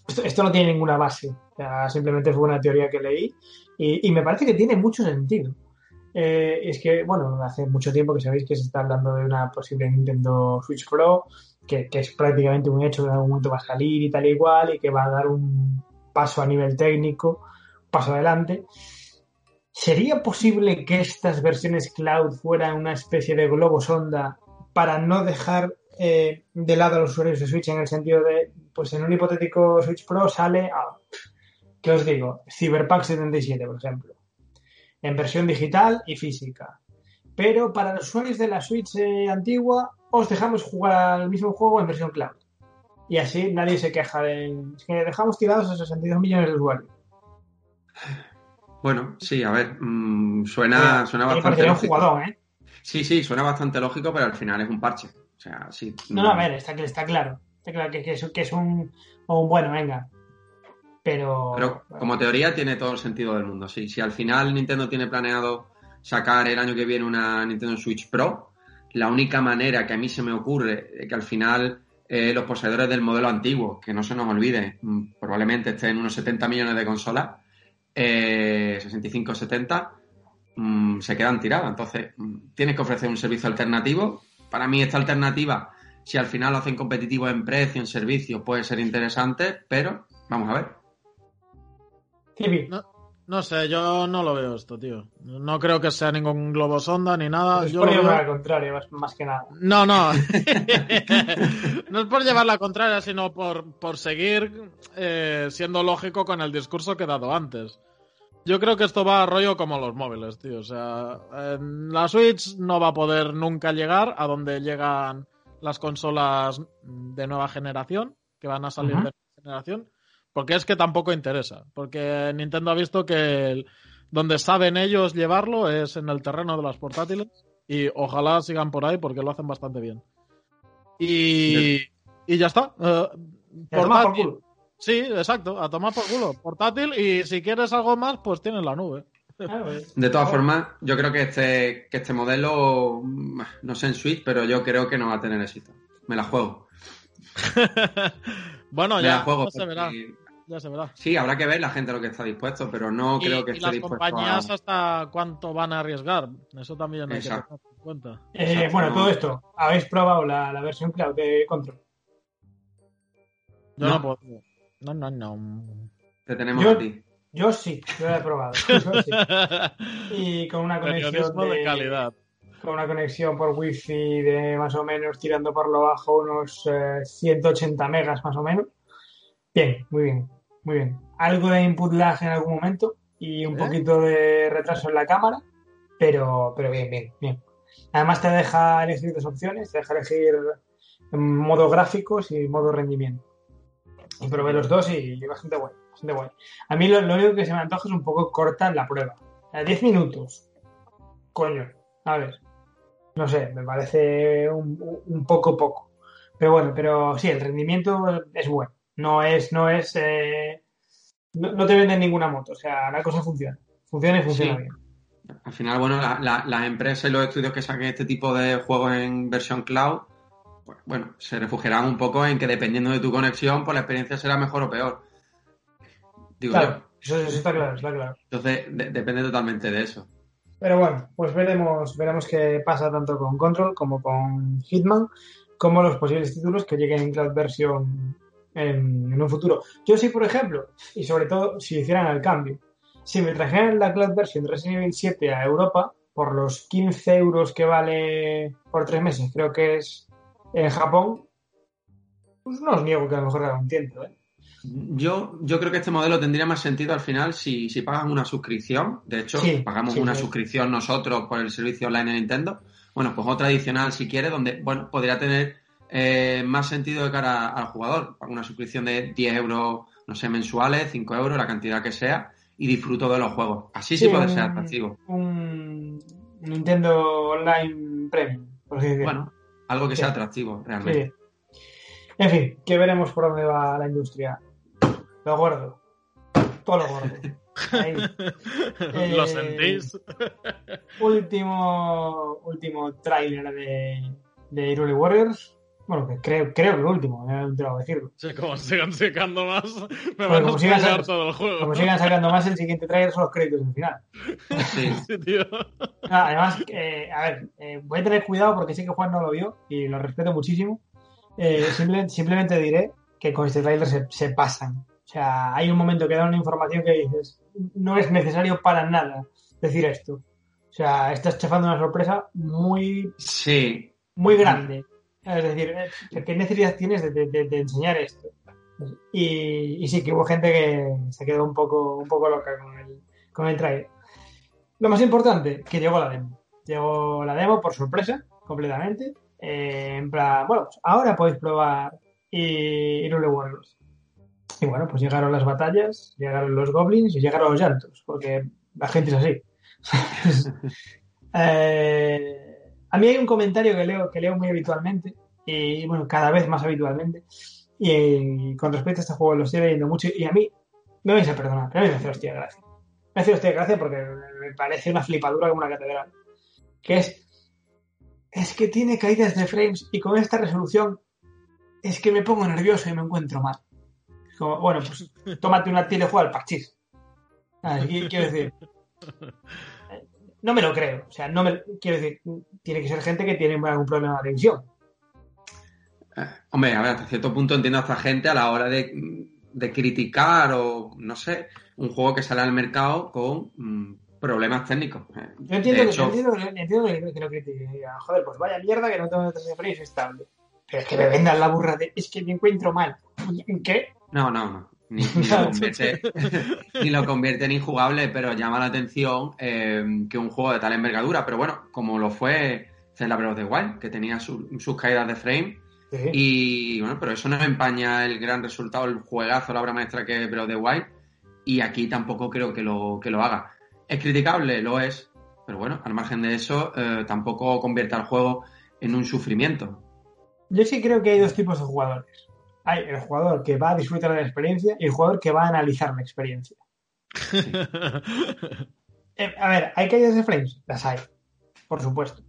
[0.07, 1.29] Esto, esto no tiene ninguna base.
[1.29, 3.33] O sea, simplemente fue una teoría que leí
[3.77, 5.53] y, me parece que tiene mucho sentido.
[6.13, 9.51] Eh, es que, bueno, hace mucho tiempo que sabéis que se está hablando de una
[9.51, 11.25] posible Nintendo Switch Pro,
[11.67, 14.29] que, es prácticamente un hecho que en algún momento va a salir y tal y
[14.29, 17.43] igual, y que va a dar un paso a nivel técnico,
[17.91, 18.65] paso adelante.
[19.71, 24.39] ¿Sería posible que estas versiones cloud fueran una especie de globo sonda
[24.73, 28.51] para no dejar eh, de lado a los usuarios de Switch en el sentido de,
[28.73, 30.97] pues en un hipotético Switch Pro sale, a,
[31.81, 32.41] ¿qué os digo?
[32.49, 34.13] Cyberpunk 77, por ejemplo,
[35.01, 36.79] en versión digital y física.
[37.35, 41.79] Pero para los usuarios de la Switch eh, antigua, os dejamos jugar al mismo juego
[41.79, 42.35] en versión cloud.
[43.09, 46.89] Y así nadie se queja de es que dejamos tirados a 62 millones de usuarios.
[48.83, 51.95] Bueno, sí, a ver, mmm, suena, suena bastante un lógico.
[51.95, 52.39] jugador, ¿eh?
[52.81, 55.07] Sí, sí, suena bastante lógico, pero al final es un parche.
[55.07, 55.95] O sea, sí.
[56.09, 57.39] No, no, a ver, está, está claro.
[57.57, 58.91] Está claro que, que es, que es un,
[59.27, 60.09] un bueno, venga.
[61.07, 61.53] Pero.
[61.55, 63.69] Pero como teoría tiene todo el sentido del mundo.
[63.69, 65.69] Sí, si al final Nintendo tiene planeado
[66.01, 68.51] sacar el año que viene una Nintendo Switch Pro,
[68.91, 72.43] la única manera que a mí se me ocurre de que al final eh, los
[72.43, 76.75] poseedores del modelo antiguo, que no se nos olvide, mm, probablemente estén unos 70 millones
[76.75, 77.37] de consolas,
[77.95, 79.93] eh, 65-70,
[80.57, 81.69] mm, se quedan tiradas.
[81.69, 84.23] Entonces, mm, tienes que ofrecer un servicio alternativo.
[84.51, 85.71] Para mí esta alternativa,
[86.03, 90.49] si al final lo hacen competitivo en precio, en servicio, puede ser interesante, pero vamos
[90.49, 90.86] a ver.
[92.69, 92.83] No,
[93.27, 95.07] no sé, yo no lo veo esto, tío.
[95.21, 97.65] No creo que sea ningún globo sonda ni nada.
[97.65, 99.45] es Yo por llevar veo- al contrario, más, que nada.
[99.59, 100.13] No, no.
[101.89, 106.51] no es por llevar la contraria, sino por, por seguir eh, siendo lógico con el
[106.51, 107.79] discurso que he dado antes.
[108.45, 110.59] Yo creo que esto va a rollo como los móviles, tío.
[110.59, 115.27] O sea, en la Switch no va a poder nunca llegar a donde llegan
[115.59, 119.11] las consolas de nueva generación, que van a salir de nueva
[119.43, 119.89] generación,
[120.37, 121.65] porque es que tampoco interesa.
[121.73, 123.65] Porque Nintendo ha visto que el-
[124.11, 127.27] donde saben ellos llevarlo es en el terreno de las portátiles
[127.67, 130.03] y ojalá sigan por ahí porque lo hacen bastante bien.
[130.99, 131.77] Y,
[132.27, 132.75] y ya está.
[132.79, 133.07] Eh,
[133.71, 134.25] por portátil.
[134.25, 134.41] culo.
[134.77, 136.33] Sí, exacto, a tomar por culo.
[136.39, 139.05] Portátil y si quieres algo más, pues tienes la nube.
[139.95, 143.01] De todas formas, yo creo que este, que este modelo,
[143.63, 145.71] no sé en Switch, pero yo creo que no va a tener éxito.
[146.07, 146.67] Me la juego.
[148.69, 149.45] bueno, Me ya, la juego.
[149.45, 149.89] ya se verá.
[150.47, 150.89] Ya se verá.
[150.95, 153.51] Sí, habrá que ver la gente lo que está dispuesto, pero no y, creo que
[153.51, 154.53] y esté las dispuesto compañías a...
[154.53, 156.29] hasta cuánto van a arriesgar.
[156.57, 157.57] Eso también hay Exacto.
[157.57, 158.21] que tener en cuenta.
[158.33, 158.95] eh, bueno, no.
[158.95, 161.77] todo esto, ¿habéis probado la, la versión cloud de Control?
[163.75, 164.01] Yo no, No.
[164.01, 164.41] puedo.
[164.79, 165.63] No, no, no.
[166.23, 167.03] Te tenemos Yo- a ti.
[167.33, 168.53] Yo sí, yo la he probado.
[168.67, 169.11] Yo sí.
[170.11, 172.13] Y con una conexión de de, calidad.
[172.61, 177.01] con una conexión por wifi de más o menos tirando por lo bajo unos eh,
[177.03, 178.67] 180 megas más o menos.
[179.53, 180.29] Bien, muy bien,
[180.67, 180.99] muy bien.
[181.17, 183.57] Algo de input lag en algún momento y un ¿Eh?
[183.57, 185.41] poquito de retraso en la cámara,
[185.97, 187.41] pero, pero bien, bien, bien.
[187.93, 190.35] Además te deja elegir dos opciones, te deja elegir
[191.11, 193.23] modo gráficos y modo rendimiento.
[194.19, 196.29] Y probé los dos y bastante guay, bastante guay.
[196.67, 199.15] A mí lo, lo único que se me antoja es un poco corta la prueba.
[199.53, 200.49] A 10 minutos.
[201.31, 201.71] Coño,
[202.03, 202.41] a ver.
[203.15, 205.91] No sé, me parece un, un poco poco.
[206.37, 208.71] Pero bueno, pero sí, el rendimiento es bueno.
[208.97, 210.63] No es, no es, eh,
[211.33, 212.51] no, no te venden ninguna moto.
[212.51, 213.57] O sea, la cosa funciona.
[213.89, 214.61] Funciona y funciona Sí.
[214.63, 214.73] bien.
[215.43, 218.55] Al final, bueno, la- la- las empresas y los estudios que saquen este tipo de
[218.57, 220.01] juegos en versión cloud,
[220.65, 224.17] pues, bueno, se refugiarán un poco en que dependiendo de tu conexión, pues la experiencia
[224.17, 225.03] será mejor o peor.
[226.39, 227.15] Digo Claro, yo.
[227.15, 228.15] eso, eso está claro, está claro.
[228.23, 230.07] Entonces, de- depende totalmente de eso.
[230.59, 235.07] Pero bueno, pues veremos, veremos qué pasa tanto con Control como con Hitman,
[235.57, 238.15] como los posibles títulos que lleguen en cloud version
[238.57, 239.61] en, en un futuro.
[239.85, 242.59] Yo sí, por ejemplo, y sobre todo si hicieran el cambio,
[243.03, 247.15] si me trajeran la cloud version de Resident Evil 7 a Europa por los 15
[247.15, 250.07] euros que vale por tres meses, creo que es
[250.53, 251.23] en Japón,
[252.43, 254.17] pues no os niego que a lo mejor haga un tiento, ¿eh?
[254.63, 258.25] Yo, yo creo que este modelo tendría más sentido al final si, si pagas una
[258.25, 259.01] suscripción.
[259.05, 260.21] De hecho, Sí, pagamos sí, una sí.
[260.21, 262.59] suscripción nosotros por el servicio online de Nintendo.
[262.93, 265.57] Bueno, pues otra adicional si quieres, donde, bueno, podría tener
[265.89, 268.17] eh, más sentido de cara al jugador.
[268.21, 272.67] Una suscripción de 10 euros, no sé, mensuales, 5 euros, la cantidad que sea, y
[272.67, 273.65] disfruto de los juegos.
[273.73, 274.97] Así sí, puede un- ser atractivo.
[275.07, 275.99] Un
[276.41, 279.05] Nintendo Online Premium, por así decirlo.
[279.05, 279.33] Bueno,
[279.67, 280.01] algo que Sí.
[280.01, 281.13] sea atractivo, realmente.
[281.51, 281.59] Sí.
[282.19, 284.39] En fin, que veremos por dónde va la industria.
[285.25, 285.79] Lo gordo.
[286.63, 287.09] Todo lo gordo.
[287.71, 287.93] Ahí.
[289.15, 289.99] ¿Lo Eh, sentís?
[290.99, 294.13] Último, último tráiler de,
[294.51, 295.56] de Hyrule Warriors.
[295.87, 298.11] Bueno, que creo, creo que el último, me he enterado de decirlo.
[298.17, 299.63] Sí, como sigan sacando más,
[300.17, 301.59] me van a sigan todo el juego.
[301.61, 303.95] Como sigan sacando más, el siguiente trailer son los créditos del final.
[304.73, 304.91] Sí.
[305.07, 305.41] Sí, tío.
[306.09, 309.21] Ah, además, eh, a ver, eh, voy a tener cuidado porque sé que Juan no
[309.21, 310.81] lo vio y lo respeto muchísimo.
[311.37, 314.77] Eh, simple- simplemente diré que con este trailer se, se pasan.
[314.77, 317.41] O sea, hay un momento que dan una información que dices,
[317.75, 319.23] no es necesario para nada
[319.61, 320.15] decir esto.
[320.15, 324.83] O sea, estás chafando una sorpresa muy, Sí, muy grande.
[325.27, 325.75] Es decir,
[326.11, 328.29] eh, ¿qué necesidad tienes de, de- enseñar esto?
[329.11, 332.77] Y, y sí que hubo gente que se quedó un poco, un poco loca con
[332.79, 333.01] el,
[333.33, 333.87] con el trailer.
[334.79, 336.39] Lo más importante, que llegó la demo.
[336.65, 339.13] Llegó la demo por sorpresa, completamente.
[339.39, 341.97] Eh, en plan, bueno, pues ahora podéis probar
[342.29, 343.77] y Irule Warriors.
[344.61, 348.43] Y bueno, pues llegaron las batallas, llegaron los goblins y llegaron los llantos, porque
[348.75, 349.41] la gente es así.
[351.33, 352.56] Eh,
[352.89, 355.13] a mí hay un comentario que leo, que leo muy habitualmente,
[355.45, 357.23] y bueno, cada vez más habitualmente,
[357.79, 360.49] y, con respecto a este juego lo estoy leyendo mucho, y a mí,
[361.03, 362.61] me vais a perdonar, pero a mí me hace hostia gracia.
[363.15, 366.11] Me hace hostia gracia porque me parece una flipadura como una catedral.
[366.81, 367.49] Que es,
[368.31, 370.99] es que tiene caídas de frames y con esta resolución
[371.81, 373.55] es que me pongo nervioso y me encuentro mal.
[374.37, 376.77] Como, bueno, pues tómate una tira y juega al parchís.
[377.63, 378.53] Ah, Quiero decir,
[380.47, 381.03] no me lo creo.
[381.09, 382.21] O sea, no me, quiero decir,
[382.63, 384.63] tiene que ser gente que tiene algún problema de visión.
[386.15, 389.27] Eh, Hombre, a ver, hasta cierto punto entiendo a esta gente a la hora de,
[389.51, 395.01] de criticar o, no sé, un juego que sale al mercado con mm, problemas técnicos.
[395.17, 398.89] Eh, Yo entiendo, de que, hecho, entiendo, entiendo que, que lo Joder, pues vaya mierda
[398.89, 400.27] que no tengo 13 frames estable.
[400.71, 402.95] Pero es que me vendan la burra de es que me encuentro mal.
[403.47, 403.89] ¿En qué?
[404.13, 404.69] No, no, no.
[404.89, 406.01] Ni, ni lo convierte,
[406.83, 410.73] ni lo convierte en injugable, pero llama la atención eh, que un juego de tal
[410.73, 411.25] envergadura.
[411.25, 415.07] Pero bueno, como lo fue Zelda Breath of the Wild, que tenía su- sus caídas
[415.07, 415.59] de frame.
[415.91, 415.97] Sí.
[416.13, 420.23] Y bueno, pero eso no empaña el gran resultado, el juegazo, la obra maestra que
[420.23, 420.85] es Breath of the Wild.
[421.45, 423.53] Y aquí tampoco creo que lo, que lo haga.
[423.87, 424.61] ¿Es criticable?
[424.61, 425.09] Lo es.
[425.45, 428.43] Pero bueno, al margen de eso, eh, tampoco convierte al juego
[428.81, 429.81] en un sufrimiento.
[430.49, 432.27] Yo sí creo que hay dos tipos de jugadores.
[432.67, 435.45] Hay el jugador que va a disfrutar de la experiencia y el jugador que va
[435.45, 436.57] a analizar la experiencia.
[439.19, 440.61] Eh, a ver, ¿hay caídas de frames?
[440.67, 440.99] Las hay,
[441.67, 442.21] por supuesto.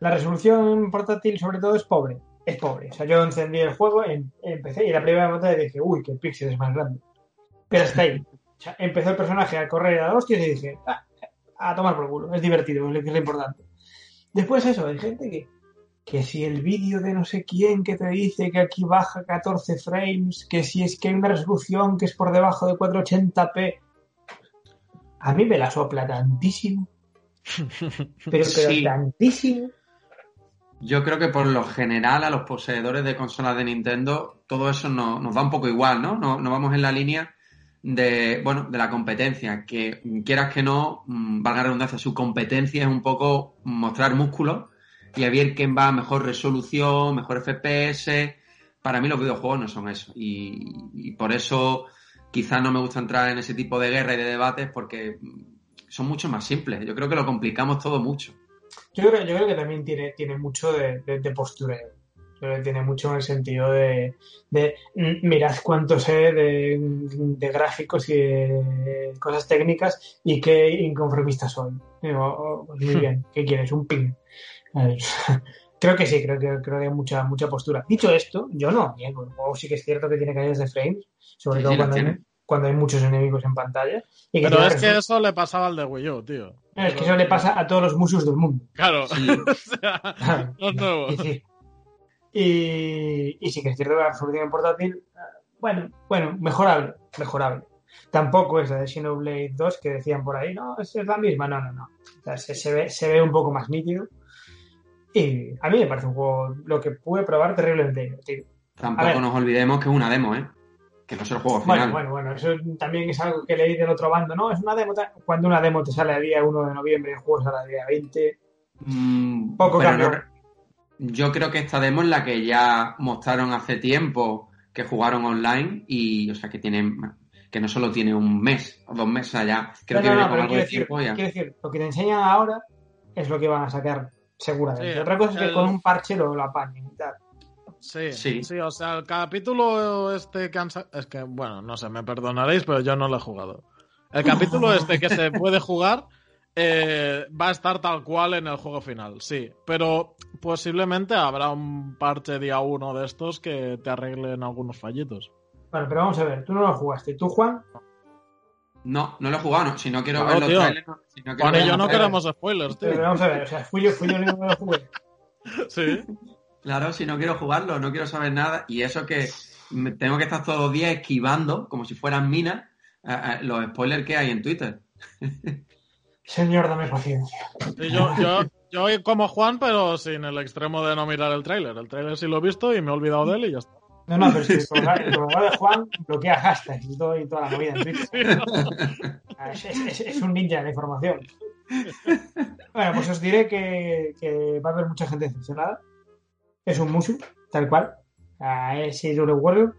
[0.00, 2.18] La resolución portátil, sobre todo, es pobre.
[2.44, 2.90] Es pobre.
[2.90, 6.12] O sea, yo encendí el juego, em- empecé y la primera batalla dije, uy, qué
[6.16, 7.00] píxel es más grande.
[7.68, 8.18] Pero está ahí.
[8.18, 11.06] O sea, empezó el personaje a correr a los hostias y dije, ah,
[11.58, 12.34] a tomar por culo.
[12.34, 13.64] Es divertido, que es lo importante.
[14.34, 15.48] Después eso, hay gente que,
[16.06, 19.76] que si el vídeo de no sé quién que te dice que aquí baja 14
[19.78, 23.74] frames, que si es que hay una resolución que es por debajo de 480p,
[25.20, 26.88] a mí me la sopla tantísimo.
[27.58, 28.82] Pero, pero Sí.
[28.84, 29.68] tantísimo.
[30.80, 34.88] Yo creo que por lo general a los poseedores de consolas de Nintendo todo eso
[34.88, 36.16] no- nos da un poco igual, ¿no?
[36.16, 37.34] No, no vamos en la línea
[37.82, 42.82] de, bueno, de la competencia, que quieras que no, mm, valga la redundancia, su competencia
[42.82, 44.66] es un poco mostrar músculos
[45.16, 48.36] y a ver quién va a mejor resolución, mejor FPS.
[48.82, 50.60] Para mí los videojuegos no son eso y,
[50.94, 51.86] y por eso
[52.30, 55.18] quizás no me gusta entrar en ese tipo de guerra y de debates porque
[55.88, 56.84] son mucho más simples.
[56.86, 58.32] Yo creo que lo complicamos todo mucho.
[58.94, 61.88] Yo creo, yo creo que también tiene, tiene mucho de, de- de postureo.
[62.34, 64.14] Yo creo que tiene mucho en el sentido de,
[64.50, 71.48] de mm, mirad cuánto sé de, de gráficos y de cosas técnicas y qué inconformista
[71.48, 71.72] soy.
[72.02, 73.72] Digo, oh, pues muy bien, ¿qué quieres?
[73.72, 74.12] Un ping.
[75.78, 77.84] Creo que sí, creo que, creo que hay mucha, mucha postura.
[77.86, 79.24] Dicho esto, yo no niego.
[79.24, 81.78] El juego sí que es cierto que tiene caídas de frames, sobre Sí, todo sí,
[81.78, 84.02] cuando hay, cuando hay muchos enemigos en pantalla.
[84.32, 86.54] Y que Pero es que eso le pasaba al de Wii U, tío.
[86.76, 88.64] es que eso le pasa a todos los musos del mundo.
[88.72, 89.06] Claro.
[89.08, 89.28] Sí.
[89.46, 91.08] o sea, no es nuevo.
[91.12, 91.42] Y sí.
[92.32, 95.18] Y, y sí que es cierto que la resolución en portátil, eh,
[95.58, 97.64] bueno, bueno, mejorable, mejorable.
[98.10, 101.48] Tampoco es la de Xenoblade 2 que decían por ahí, no, es, es la misma,
[101.48, 101.84] no, no, no.
[101.84, 104.06] O sea, se, se ve, se ve un poco más nítido.
[105.18, 108.44] Y a mí me parece un juego, lo que pude probar, terriblemente divertido.
[108.76, 110.46] A Tampoco nos olvidemos que es una demo, ¿eh?
[111.06, 111.90] Que no es el juego final.
[111.90, 112.48] Bueno, bueno, bueno, eso
[112.78, 114.50] también es algo que leí del otro bando, ¿no?
[114.50, 114.92] Es una demo,
[115.24, 117.68] cuando una demo te sale el día 1 de noviembre y el juego sale el
[117.70, 118.38] día 20,
[118.80, 120.10] Mm, poco cambio.
[120.10, 120.22] no-
[120.98, 125.84] yo creo que esta demo es la que ya mostraron hace tiempo que jugaron online
[125.88, 126.98] y, o sea, que tienen,
[127.50, 130.28] que no solo tiene un mes o dos meses allá, creo No, que no, viene
[130.28, 131.14] no, con algo de decir, tiempo ya.
[131.14, 132.60] quiero decir, lo que te enseñan ahora
[133.14, 134.94] es lo que van a sacar seguramente.
[134.94, 137.14] Sí, Otra cosa es que el- con un parche lo, lo apañen y tal.
[137.80, 138.42] Sí, Sí.
[138.42, 142.02] sí, o sea, el capítulo este que han sa- Es que, bueno, no sé, me
[142.02, 143.64] perdonaréis, pero yo no lo he jugado.
[144.12, 146.06] El capítulo este que se puede jugar
[146.58, 149.50] eh, va a estar tal cual en el juego final, sí.
[149.66, 155.30] Pero posiblemente habrá un parche día uno de estos que te arreglen algunos fallitos.
[155.70, 157.14] Bueno, pero vamos a ver, tú no lo jugaste.
[157.14, 157.62] ¿Tú, Juan?
[157.74, 157.82] No,
[158.86, 159.78] no lo he jugado, no.
[159.78, 160.58] Si no quiero No, ver los tío.
[160.60, 161.98] trailers, no- si no quiero Juan ver y yo no trailers.
[161.98, 163.02] queremos spoilers, Pero tío.
[163.02, 164.88] vamos a ver, o sea, fui yo, fui yo el único que lo jugué.
[165.68, 166.00] Sí.
[166.62, 168.64] Claro, si no quiero jugarlo, no quiero saber nada.
[168.68, 169.28] Y eso que
[169.70, 172.64] me tengo que estar todos los días esquivando, como si fueran minas,
[173.04, 174.80] a- a- los spoilers que hay en Twitter.
[176.24, 177.38] Señor, dame paciencia.
[177.78, 181.76] Sí, yo, yo, yo como Juan, pero sin el extremo de no mirar el tráiler.
[181.76, 183.70] El tráiler sí lo he visto y me he olvidado de él y ya está.
[184.06, 187.42] No, no, pero es que el programa de Juan bloquea hashtags y, todo, y toda
[187.42, 188.40] la movida en Twitter.
[189.52, 191.20] Es, es- es- es un ninja de la información.
[192.72, 195.80] Bueno, pues os diré que, que va a haber mucha gente decepcionada.
[196.64, 197.18] Es un Mushu,
[197.50, 197.94] tal cual.
[198.38, 199.74] Ah, Es Hyrule Warriors,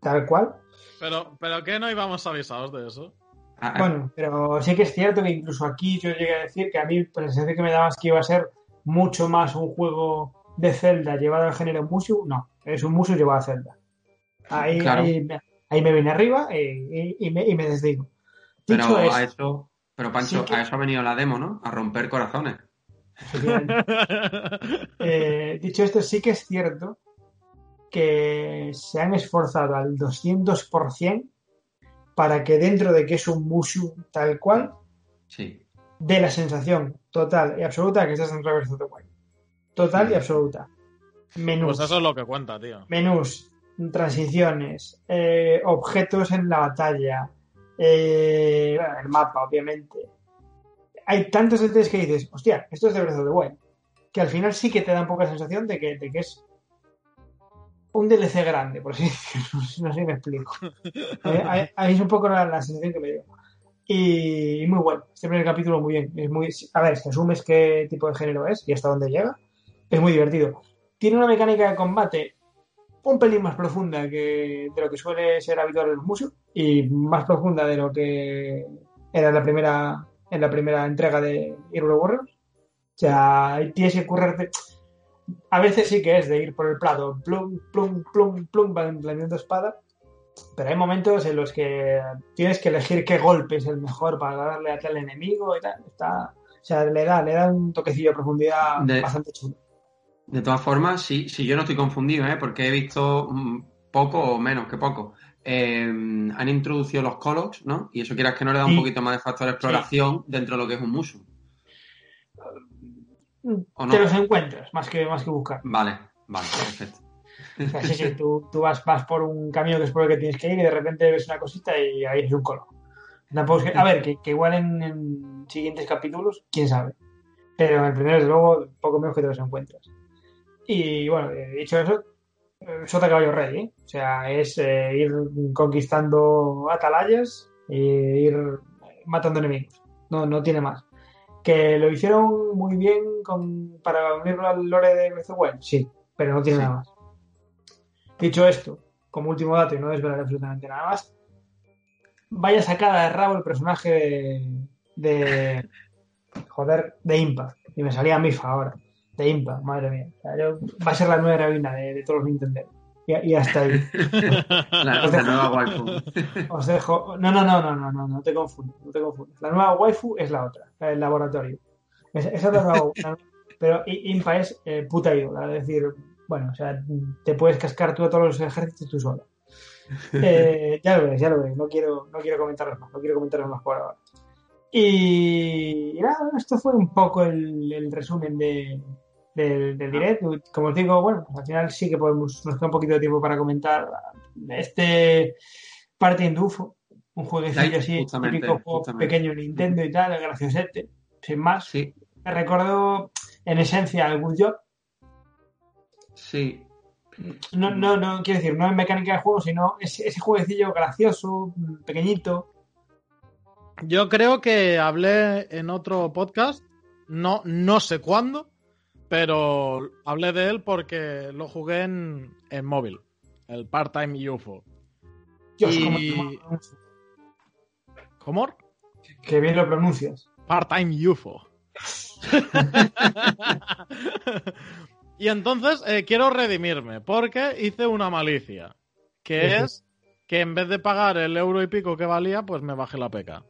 [0.00, 0.54] tal cual.
[1.00, 3.14] Pero, pero ¿qué no íbamos avisados de eso?
[3.58, 6.68] Ah, ah, Bueno, pero sí que es cierto que incluso aquí yo llegué a decir
[6.70, 8.50] que a mí por la sensación que me daba es que iba a ser
[8.84, 12.24] mucho más un juego de Zelda llevado al género Mushu.
[12.26, 13.76] No, es un Mushu llevado a Zelda.
[14.48, 15.02] Ahí, Claro.
[15.02, 18.08] ahí, me- ahí me vine arriba y, y- y me, y me desdigo.
[18.66, 21.60] pero Dicho a eso, pero Pancho, sí que- a eso ha venido la demo, ¿no?
[21.64, 22.56] A romper corazones.
[24.98, 26.98] eh, dicho esto, sí que es cierto
[27.90, 31.24] que se han esforzado al 200%
[32.14, 34.72] para que dentro de que es un Mushu tal cual,
[35.26, 35.66] Sí.
[35.98, 39.08] de la sensación total y absoluta que estás en Reverse of the Wild.
[39.74, 40.68] Total y absoluta.
[41.36, 42.84] Menús, Pues eso es lo que cuenta, tío.
[42.88, 43.50] menús,
[43.92, 47.30] transiciones, eh, objetos en la batalla,
[47.78, 49.98] eh, el mapa, obviamente.
[51.06, 53.58] Hay tantos detalles que dices, hostia, esto es de Breath of the Wild,
[54.12, 56.18] que al final sí que te da un poco la sensación de que, de que
[56.18, 56.44] es
[57.92, 60.52] un DLC grande, por así decirlo, no sé si me explico.
[61.24, 63.22] Eh, ahí- es un poco la, la sensación que me dio.
[63.86, 66.12] Y, muy bueno, este primer capítulo muy bien.
[66.16, 69.36] Es muy, a ver, si asumes qué tipo de género es y hasta dónde llega,
[69.88, 70.62] es muy divertido.
[71.00, 72.36] Tiene una mecánica de combate
[73.04, 76.82] un pelín más profunda que de lo que suele ser habitual en los Mushu y
[76.90, 78.66] más profunda de lo que
[79.10, 82.30] era en la primera, en la primera entrega de Hero Warriors.
[82.30, 84.50] O sea, tienes que currarte.
[85.50, 89.36] A veces sí que es de ir por el plato, plum, plum, plum, plum, blandiendo
[89.36, 89.80] espada,
[90.54, 91.98] pero hay momentos en los que
[92.36, 95.82] tienes que elegir qué golpe es el mejor para darle a tal enemigo y tal.
[95.86, 99.56] Está, o sea, le da, le da un toquecillo de profundidad De- bastante chulo.
[100.30, 102.36] De todas formas, si, si yo no estoy confundido, ¿eh?
[102.38, 105.14] porque he visto mm, poco o menos que poco.
[105.44, 107.90] eh, han introducido los Colox, ¿no?
[107.92, 110.56] Y eso quieras que no le da un poquito más de factor de exploración dentro
[110.56, 111.24] de lo que es un Mushu.
[113.74, 113.92] ¿O no?
[113.92, 115.60] Te los encuentras, más que, más que buscar.
[115.64, 116.98] Vale, vale, perfecto.
[117.58, 120.08] O sea, sí, sí, tú, tú vas, vas por un camino que es por el
[120.08, 122.66] que tienes que ir y de repente ves una cosita y ahí es un colo.
[123.32, 126.92] Tampoco es que- a ver, que, que igual en, en siguientes capítulos, quién sabe.
[127.56, 129.82] Pero en el primero, desde luego, poco menos que te los encuentras.
[130.72, 132.04] Y bueno, eh, dicho eso,
[132.60, 133.72] eh, Sota Caballo Rey, ¿eh?
[133.84, 135.12] O sea, es eh, ir
[135.52, 138.36] conquistando atalayas e ir
[139.06, 139.82] matando enemigos.
[140.10, 140.84] No, no tiene más.
[141.42, 145.38] ¿Que lo hicieron muy bien con, para unirlo al lore de Breath of?
[145.60, 146.64] Sí, pero no tiene Sí.
[146.64, 146.88] nada más.
[148.20, 148.78] Dicho esto,
[149.10, 151.12] como último dato, y no desvelar absolutamente nada más,
[152.28, 155.68] vaya sacada de rabo el personaje de, de-
[156.48, 157.56] joder, de Impa.
[157.74, 158.74] Y me salía Mifa ahora,
[159.20, 160.06] de Impa, madre mía.
[160.18, 162.60] O sea, yo- va a ser la nueva heroína de, de todos los Nintendo.
[163.06, 163.80] Y, y hasta ahí.
[164.84, 165.86] La, la nueva waifu.
[166.50, 167.16] Os dejo.
[167.18, 169.40] No, no, no, no, no, no, no te confundas, no te confundas.
[169.40, 171.58] La nueva waifu es la otra, la del laboratorio.
[172.12, 172.90] Es- Esa es la nueva.
[173.58, 175.84] pero Impa es eh, puta ídola, es decir,
[176.28, 176.82] bueno, o sea,
[177.24, 179.26] te puedes cascar tú a todos los ejércitos tú solo.
[180.12, 183.16] Eh, ya lo ves, ya lo ves, no quiero, no quiero comentaros más, no quiero
[183.16, 183.96] comentaros más por ahora.
[184.70, 188.80] Y, y nada, esto fue un poco el, el resumen de,
[189.34, 190.22] del, del direct.
[190.52, 193.00] Como os digo, bueno, pues al final sí que podemos, nos queda un poquito de
[193.00, 193.88] tiempo para comentar
[194.48, 195.34] este
[195.98, 196.76] Party in Dufo,
[197.14, 199.06] un jueguecillo así, justamente, típico juego justamente.
[199.06, 200.88] pequeño Nintendo y tal, graciosete,
[201.22, 201.64] sin más.
[201.66, 203.10] Sí, Me recordó
[203.44, 204.56] en esencia al Good Job.
[206.14, 206.62] sí.
[207.52, 211.52] No, no, no, quiero decir, no en mecánica de juego, sino ese, ese jueguecillo gracioso,
[211.84, 212.50] pequeñito.
[213.82, 216.64] Yo creo que hablé en otro podcast,
[217.08, 218.48] no, no sé cuándo,
[219.10, 223.00] pero hablé de él porque lo jugué en, en móvil,
[223.48, 224.62] el Part-Time UFO.
[225.58, 226.38] Dios, Y-
[228.18, 228.56] cómo-.
[229.20, 230.28] Que bien lo pronuncias.
[230.46, 231.50] Part-Time UFO.
[235.18, 238.76] y entonces eh, quiero redimirme porque hice una malicia,
[239.24, 239.84] que es
[240.28, 243.10] que en vez de pagar el euro y pico que valía, pues me bajé la
[243.10, 243.42] peca.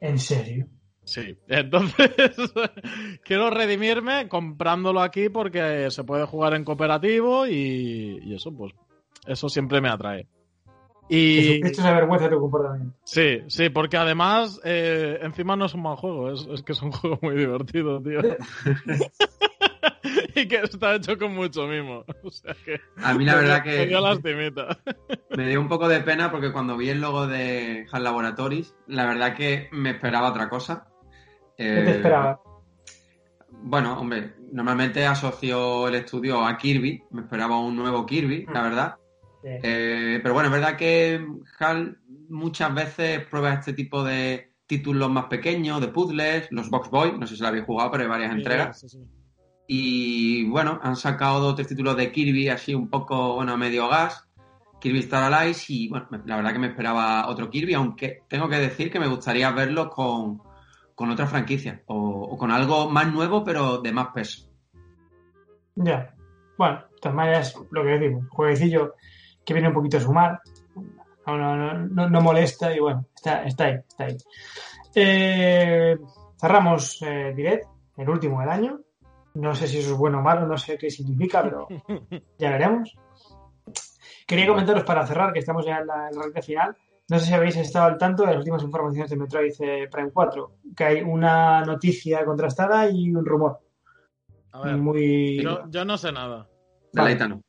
[0.00, 0.68] En serio.
[1.10, 2.08] Sí, entonces
[3.24, 8.72] quiero redimirme comprándolo aquí porque se puede jugar en cooperativo y, y eso, pues,
[9.26, 10.28] eso siempre me atrae.
[11.08, 11.66] Y...
[11.66, 12.96] Esto es vergüenza de tu comportamiento.
[13.02, 16.82] Sí, sí, porque además eh, encima no es un mal juego, es, es, que es
[16.82, 18.20] un juego muy divertido, tío.
[20.36, 22.04] y que está hecho con mucho mimo.
[22.22, 24.78] O sea que a mí la verdad que me dio lastimita.
[25.36, 29.06] me dio un poco de pena porque cuando vi el logo de HAL Laboratories, la
[29.06, 30.86] verdad que me esperaba otra cosa.
[31.60, 32.40] ¿Qué te esperaba?
[33.62, 38.94] Bueno, hombre, normalmente asocio el estudio a Kirby, me esperaba un nuevo Kirby, la verdad.
[39.42, 39.48] Sí.
[39.62, 41.22] Eh, pero bueno, es verdad que
[41.58, 41.98] HAL
[42.30, 47.26] muchas veces prueba este tipo de títulos más pequeños, de puzzles, los Box Boy, no
[47.26, 48.80] sé si lo habéis jugado, pero hay varias entregas.
[48.80, 48.98] Sí.
[49.66, 54.26] Y bueno, han sacado dos tres títulos de Kirby así un poco, bueno, medio gas.
[54.80, 58.56] Kirby Star Allies y bueno, la verdad que me esperaba otro Kirby, aunque tengo que
[58.56, 60.40] decir que me gustaría verlo con,
[61.00, 64.50] con otra franquicia o, o, con algo más nuevo pero de más peso.
[65.74, 66.14] Ya.
[66.58, 68.96] Bueno, de todas maneras, lo que decimos, jueguecillo
[69.42, 70.40] que viene un poquito a sumar,
[71.26, 74.16] no, no, no, no molesta y bueno, está, está ahí, está ahí.
[74.94, 75.96] Eh,
[76.38, 77.64] cerramos eh, Direct,
[77.96, 78.80] el último del año.
[79.36, 81.66] No sé si eso es bueno o malo, no sé qué significa, pero
[82.38, 82.94] ya veremos.
[84.26, 86.76] Quería comentaros para cerrar, que estamos ya en la, en la recta final.
[87.10, 90.10] No sé si habéis estado al tanto de las últimas informaciones de Metroid eh, Prime
[90.12, 93.58] 4, que hay una noticia contrastada y un rumor.
[94.52, 95.42] A ver, Muy...
[95.42, 96.46] yo, yo no sé nada.
[96.92, 97.40] Deleítanos.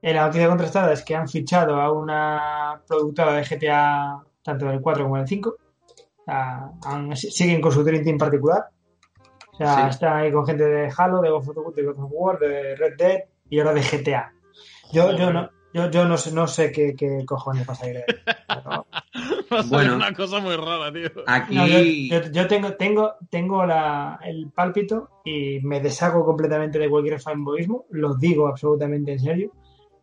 [0.00, 4.80] Eh, La noticia contrastada es que han fichado a una productora de GTA, tanto del
[4.80, 5.50] 4 como del 5.
[5.50, 8.64] O sea, han- siguen con su Dream Team particular.
[9.52, 9.90] O sea, Sí.
[9.90, 13.74] están ahí con gente de Halo, de God of War, de Red Dead y ahora
[13.74, 14.32] de GTA.
[14.92, 17.66] Yo, yo no, yo, yo no sé, no sé qué, qué cojones.
[18.46, 18.86] Pero-
[19.52, 19.96] Va a ser Bueno.
[19.96, 21.10] una cosa muy rara, tío.
[21.26, 26.78] Aquí No, yo, yo- yo tengo, tengo, tengo la, el pálpito y me deshago completamente
[26.78, 29.52] de cualquier fanboyismo, lo digo absolutamente en serio.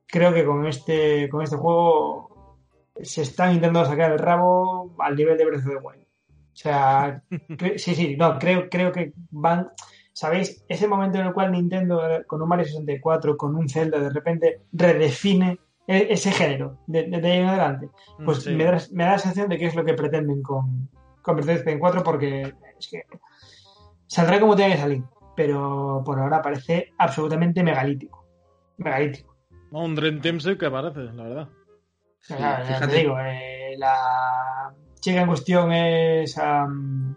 [0.07, 2.57] Creo que con este, con este juego
[3.01, 6.03] se están intentando sacar el rabo al nivel de Breath of the Wild.
[6.03, 7.23] O sea,
[7.77, 9.69] sí, sí, no, creo, creo que van.
[10.11, 10.65] ¿Sabéis?
[10.67, 14.63] Ese momento en el cual Nintendo, con un Mario 64, con un Zelda, de repente
[14.73, 15.57] redefine
[15.91, 17.89] ese género de, de, de ahí en adelante
[18.23, 18.51] pues Sí.
[18.51, 20.87] me, da, me da la sensación de que es lo que pretenden con,
[21.21, 23.03] con Prime 4 porque es que
[24.07, 25.03] saldrá como tenga que salir,
[25.35, 28.25] pero por ahora parece absolutamente megalítico.
[28.77, 29.35] Megalítico.
[29.71, 31.49] No, un Dream Team sí que parece, la verdad.
[32.21, 36.37] Sí, O sea, ya te digo, eh, la chica en cuestión es...
[36.37, 37.15] am,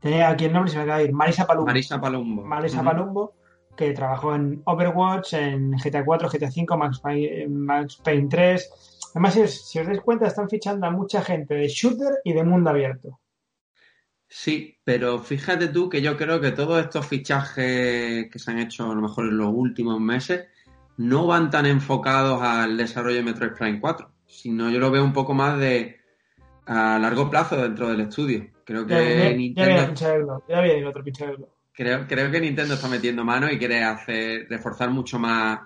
[0.00, 1.66] tenía aquí el nombre, se me acaba de ir, Marisa Palumbo.
[1.66, 2.42] Marisa Palumbo.
[2.44, 2.86] Marisa Ujú.
[2.86, 3.34] Palumbo,
[3.76, 8.70] que trabajó en Overwatch, en GTA 4, GTA 5, Max Payne, Max Payne 3.
[9.14, 12.32] Además, si os, si os dais cuenta, están fichando a mucha gente de shooter y
[12.32, 13.18] de mundo abierto.
[14.28, 18.90] Sí, pero fíjate tú que yo creo que todos estos fichajes que se han hecho
[18.90, 20.46] a lo mejor en los últimos meses
[20.98, 25.12] no van tan enfocados al desarrollo de Metroid Prime 4, sino yo lo veo un
[25.12, 25.98] poco más de
[26.66, 28.46] a largo plazo dentro del estudio.
[28.64, 31.59] Creo Ya, ya- que ya viene Nintendo de globo, ya el otro globo.
[31.72, 35.60] Creo, creo que Nintendo está metiendo mano y quiere hacer reforzar mucho más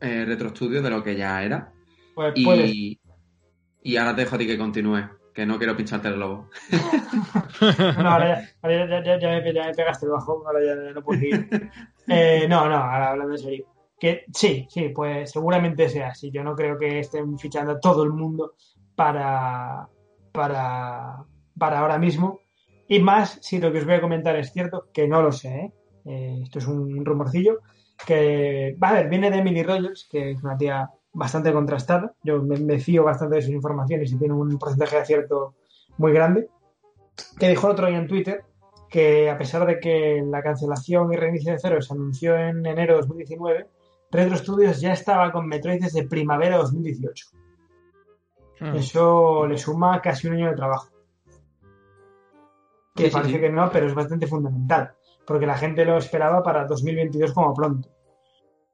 [0.00, 1.72] eh, Retro Studio de lo que ya era.
[2.14, 2.32] Pues.
[2.36, 3.00] Y,
[3.82, 6.48] y ahora te dejo a ti que continúe, que no quiero pincharte el globo.
[8.02, 10.74] No, ahora ya, ahora ya- ya- ya me, ya me pegaste el bajón, ahora ya
[10.92, 11.48] no puedo seguir.
[12.12, 13.66] Eh, no, no, ahora hablando en serio.
[14.00, 16.30] Que sí, sí, pues seguramente sea así.
[16.32, 18.54] Yo no creo que estén fichando a todo el mundo
[18.96, 19.86] para,
[20.32, 21.18] para,
[21.56, 22.40] para ahora mismo.
[22.90, 25.48] Y más, si lo que os voy a comentar es cierto, que no lo sé,
[25.48, 25.72] ¿eh?
[26.06, 27.60] Eh, esto es un rumorcillo,
[28.04, 32.12] que, va a ver, viene de Emily Rogers, que es una tía bastante contrastada.
[32.24, 35.54] Yo me, me fío bastante de sus informaciones y tiene un porcentaje de acierto
[35.98, 36.48] muy grande
[37.38, 38.42] que dijo el otro día en Twitter
[38.88, 42.94] que a pesar de que la cancelación y reinicio de cero se anunció en enero
[42.94, 43.66] de 2019,
[44.10, 47.26] Retro Studios ya estaba con Metroid desde primavera de 2018.
[48.58, 48.74] Hmm.
[48.74, 50.88] Eso le suma casi un año de trabajo.
[53.00, 53.40] Que Sí, parece sí.
[53.40, 54.92] que no, pero es bastante fundamental,
[55.26, 57.88] porque la gente lo esperaba para 2022 como pronto.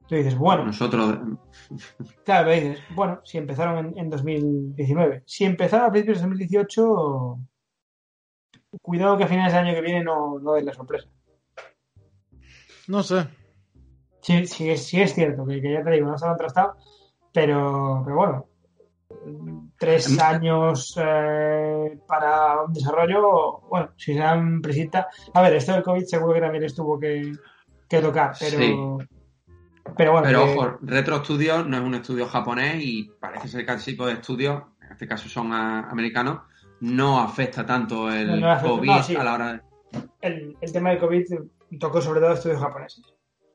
[0.09, 1.19] Tú dices, bueno, Nosotros,
[2.25, 5.23] Claro, pero dices, bueno, si empezaron en, en 2019.
[5.27, 7.39] Si empezaron a principios de 2018,
[8.83, 11.09] cuidado que a finales del año que viene no, no den la sorpresa.
[12.89, 13.27] No sé.
[14.21, 16.77] Sí, sí, es, sí es cierto, que, que ya te digo, no está contrastado,
[17.33, 18.47] pero, pero bueno,
[19.79, 25.09] tres Em- años eh, para un desarrollo, bueno, si se dan presita.
[25.35, 27.33] A ver, esto del COVID seguro que también les tuvo que,
[27.89, 29.07] que tocar, pero, Sí.
[29.97, 33.67] pero bueno, pero que- ojo, Retro Studio no es un estudio japonés y parece ser
[33.67, 36.41] que el tipo de estudio, en este caso son americanos,
[36.81, 39.17] no afecta tanto el No, no afecta, COVID no, sí.
[39.17, 39.61] a la hora de...
[40.21, 41.25] el, el tema del COVID
[41.81, 43.05] tocó sobre todo estudios japoneses.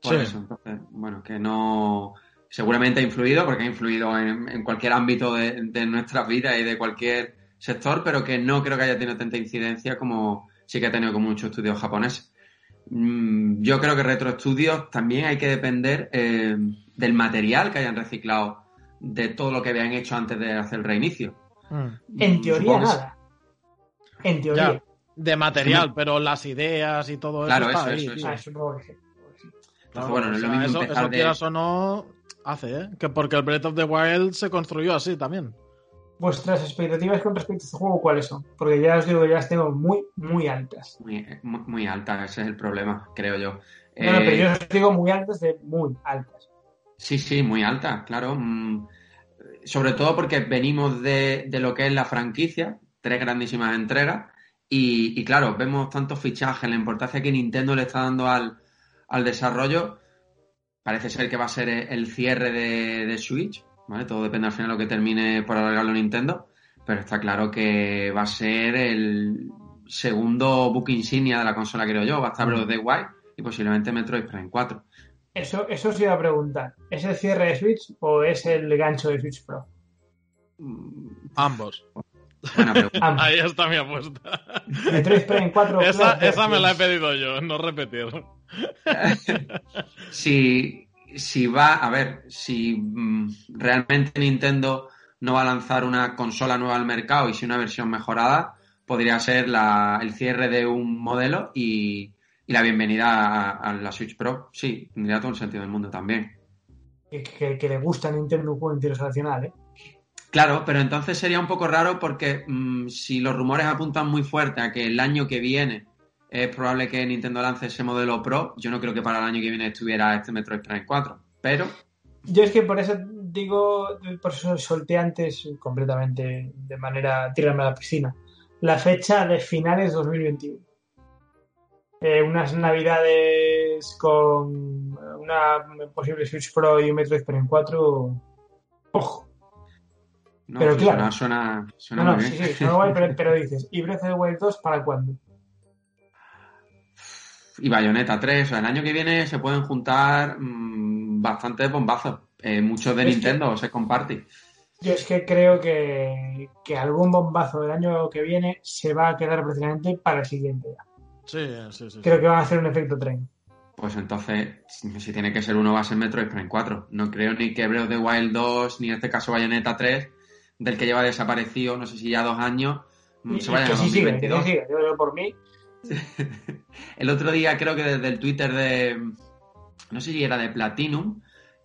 [0.01, 0.21] Por Sí.
[0.21, 2.15] eso, entonces, bueno, que no.
[2.51, 6.63] Seguramente ha influido, porque ha influido en, en cualquier ámbito de, de nuestras vidas y
[6.63, 10.87] de cualquier sector, pero que no creo que haya tenido tanta incidencia como sí que
[10.87, 12.33] ha tenido con muchos estudios japoneses.
[12.89, 16.57] Mm, Yo creo que Retro Studios también hay que depender eh,
[16.97, 18.63] del material que hayan reciclado,
[18.99, 21.33] de todo lo que habían hecho antes de hacer el reinicio.
[21.69, 21.87] Mm.
[22.21, 22.91] En teoría, supongo que sí.
[22.97, 23.17] nada.
[24.23, 24.73] En teoría.
[24.73, 24.83] Ya,
[25.15, 27.79] de material, pero las ideas y todo Claro, eso.
[27.79, 28.27] está eso, ahí, eso.
[28.27, 28.91] Ah, supongo que sí.
[28.93, 29.47] supongo que sí.
[29.85, 32.05] Entonces, bueno, no es lo sea, mismo eso, eso de- quieras o no,
[32.43, 32.89] hace, ¿eh?
[32.99, 35.55] Que porque el Breath of the Wild se construyó así también.
[36.17, 38.45] ¿Vuestras expectativas con respecto a este juego cuáles son?
[38.57, 40.99] Porque ya os digo, ya las tengo muy, muy altas.
[40.99, 43.59] Muy, muy, muy alta, ese es el problema, creo yo.
[43.97, 46.49] No, no, Eh, pero yo os digo muy altas de muy altas.
[46.97, 48.35] Sí, sí, muy alta, claro.
[48.35, 48.87] Mm,
[49.63, 54.27] Sobre todo porque venimos de, de lo que es la franquicia, tres grandísimas entregas,
[54.69, 58.59] y, y claro, vemos tantos fichajes, la importancia que Nintendo le está dando al,
[59.07, 59.97] al desarrollo.
[60.83, 64.05] Parece ser que va a ser el cierre de, de Switch, ¿vale?
[64.05, 66.47] Todo depende al final de lo que termine por alargarlo Nintendo,
[66.85, 69.51] pero está claro que va a ser el
[69.87, 72.19] segundo book insignia de la consola, creo yo.
[72.21, 73.07] Va a estar Breath of the Wild
[73.37, 74.83] y posiblemente Metroid Prime 4.
[75.33, 76.73] Eso, eso os iba a preguntar.
[76.89, 79.65] ¿Es el cierre de Switch o es el gancho de Switch Pro?
[80.57, 81.85] Mm, Ambos.
[82.55, 83.15] Buena pregunta.
[83.19, 84.41] Ahí está mi apuesta.
[84.91, 85.81] Metroid Prime 4.
[85.81, 88.07] esa, esa me la he pedido yo, no repetir.
[90.09, 94.89] si, si va, a ver, si mm, realmente Nintendo
[95.21, 99.19] no va a lanzar una consola nueva al mercado y si una versión mejorada, podría
[99.19, 102.11] ser la- el cierre de un modelo y,
[102.47, 104.49] y la bienvenida a, a la Switch Pro.
[104.51, 106.31] Sí, tendría todo el sentido del mundo también.
[107.09, 109.53] Que, que- que le gusta a Nintendo un juego internacional, ¿eh?
[110.31, 114.61] Claro, pero entonces sería un poco raro porque mm, si los rumores apuntan muy fuerte
[114.61, 115.85] a que el año que viene
[116.31, 119.41] es probable que Nintendo lance ese modelo Pro, yo no creo que para el año
[119.41, 121.19] que viene estuviera este Metroid Prime 4.
[121.41, 121.65] Pero
[122.23, 127.67] Yo es que por eso digo, por eso solté antes completamente de manera tirarme a
[127.67, 128.15] la piscina.
[128.61, 130.57] La fecha de finales 2021.
[131.99, 138.21] Eh, unas navidades con una posible Switch Pro y un Metroid Prime 4.
[138.93, 139.29] Ojo.
[140.47, 141.11] no, Pero claro.
[141.11, 142.47] suena, suena, suena No, no, muy sí, bien.
[142.47, 145.13] sí, suena guay, pero, pero dices, ¿y Breath of the Wild 2 para cuándo?
[147.61, 152.19] Y Bayonetta 3, o sea, el año que viene se pueden juntar mm, bastantes bombazos.
[152.39, 154.27] Eh, muchos de Es que- Nintendo se comparten.
[154.81, 159.17] Yo es que creo que, que algún bombazo del año que viene se va a
[159.17, 160.83] quedar precisamente para el siguiente ya.
[161.25, 161.99] Sí, sí, sí.
[162.01, 163.29] Creo que van a hacer un efecto tren.
[163.75, 166.87] Pues entonces, si tiene que ser uno, va a ser Metroid Prime 4.
[166.89, 170.09] No creo ni que Breath of the Wild 2, ni en este caso Bayonetta 3,
[170.57, 172.81] del que lleva desaparecido, no sé si ya dos años,
[173.23, 174.43] Y- se vayan que a sí sigue, que 2022.
[174.43, 174.67] sí sigue.
[174.67, 175.33] Yo, yo por mí,
[176.97, 178.97] El otro día creo que desde el Twitter de,
[179.91, 181.21] no sé si era de Platinum,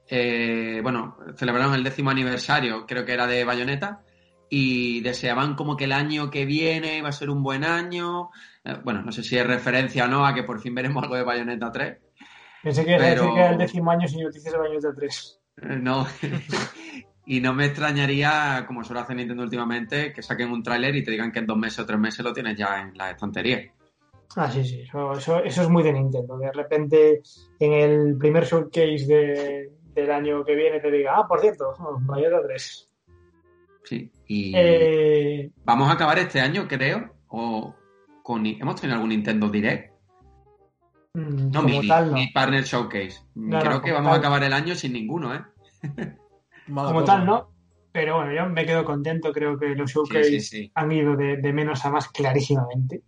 [0.09, 4.01] eh, bueno, celebraron el décimo aniversario, creo que era de Bayonetta,
[4.49, 8.31] y deseaban como que el año que viene va a ser un buen año.
[8.65, 11.17] Eh, bueno, no sé si es referencia o no a que por fin veremos algo
[11.17, 11.99] de Bayonetta 3.
[12.63, 15.41] pensé que era Pero- que era el décimo año sin noticias de Bayonetta 3.
[15.63, 16.07] Eh, No.
[17.27, 21.11] y no me extrañaría, como suele hacer Nintendo últimamente, que saquen un tráiler y te
[21.11, 23.73] digan que en dos meses o tres meses lo tienes ya en la estantería.
[24.35, 24.81] Ah, sí, sí.
[24.83, 26.37] Eso, eso, eso es muy de Nintendo.
[26.39, 27.23] De repente,
[27.61, 32.43] en el primer showcase de- del año que viene, te diga, ah, por cierto, Bayonetta
[32.47, 32.91] 3.
[33.85, 34.11] Sí.
[34.27, 37.75] Y Eh, vamos a acabar este año, creo, o
[38.23, 38.45] con...
[38.45, 39.93] ¿Hemos tenido algún Nintendo Direct?
[41.15, 42.13] mm, No, como mi, tal, no.
[42.15, 43.21] mi Partner Showcase.
[43.37, 45.41] No, creo no, que vamos a acabar el año sin ninguno, ¿eh?
[46.67, 47.05] Como cosa.
[47.07, 47.49] tal, no.
[47.93, 49.33] Pero bueno, yo me quedo contento.
[49.33, 50.73] Creo que los Sí, showcase sí, sí.
[50.75, 53.03] han ido de, de menos a más clarísimamente.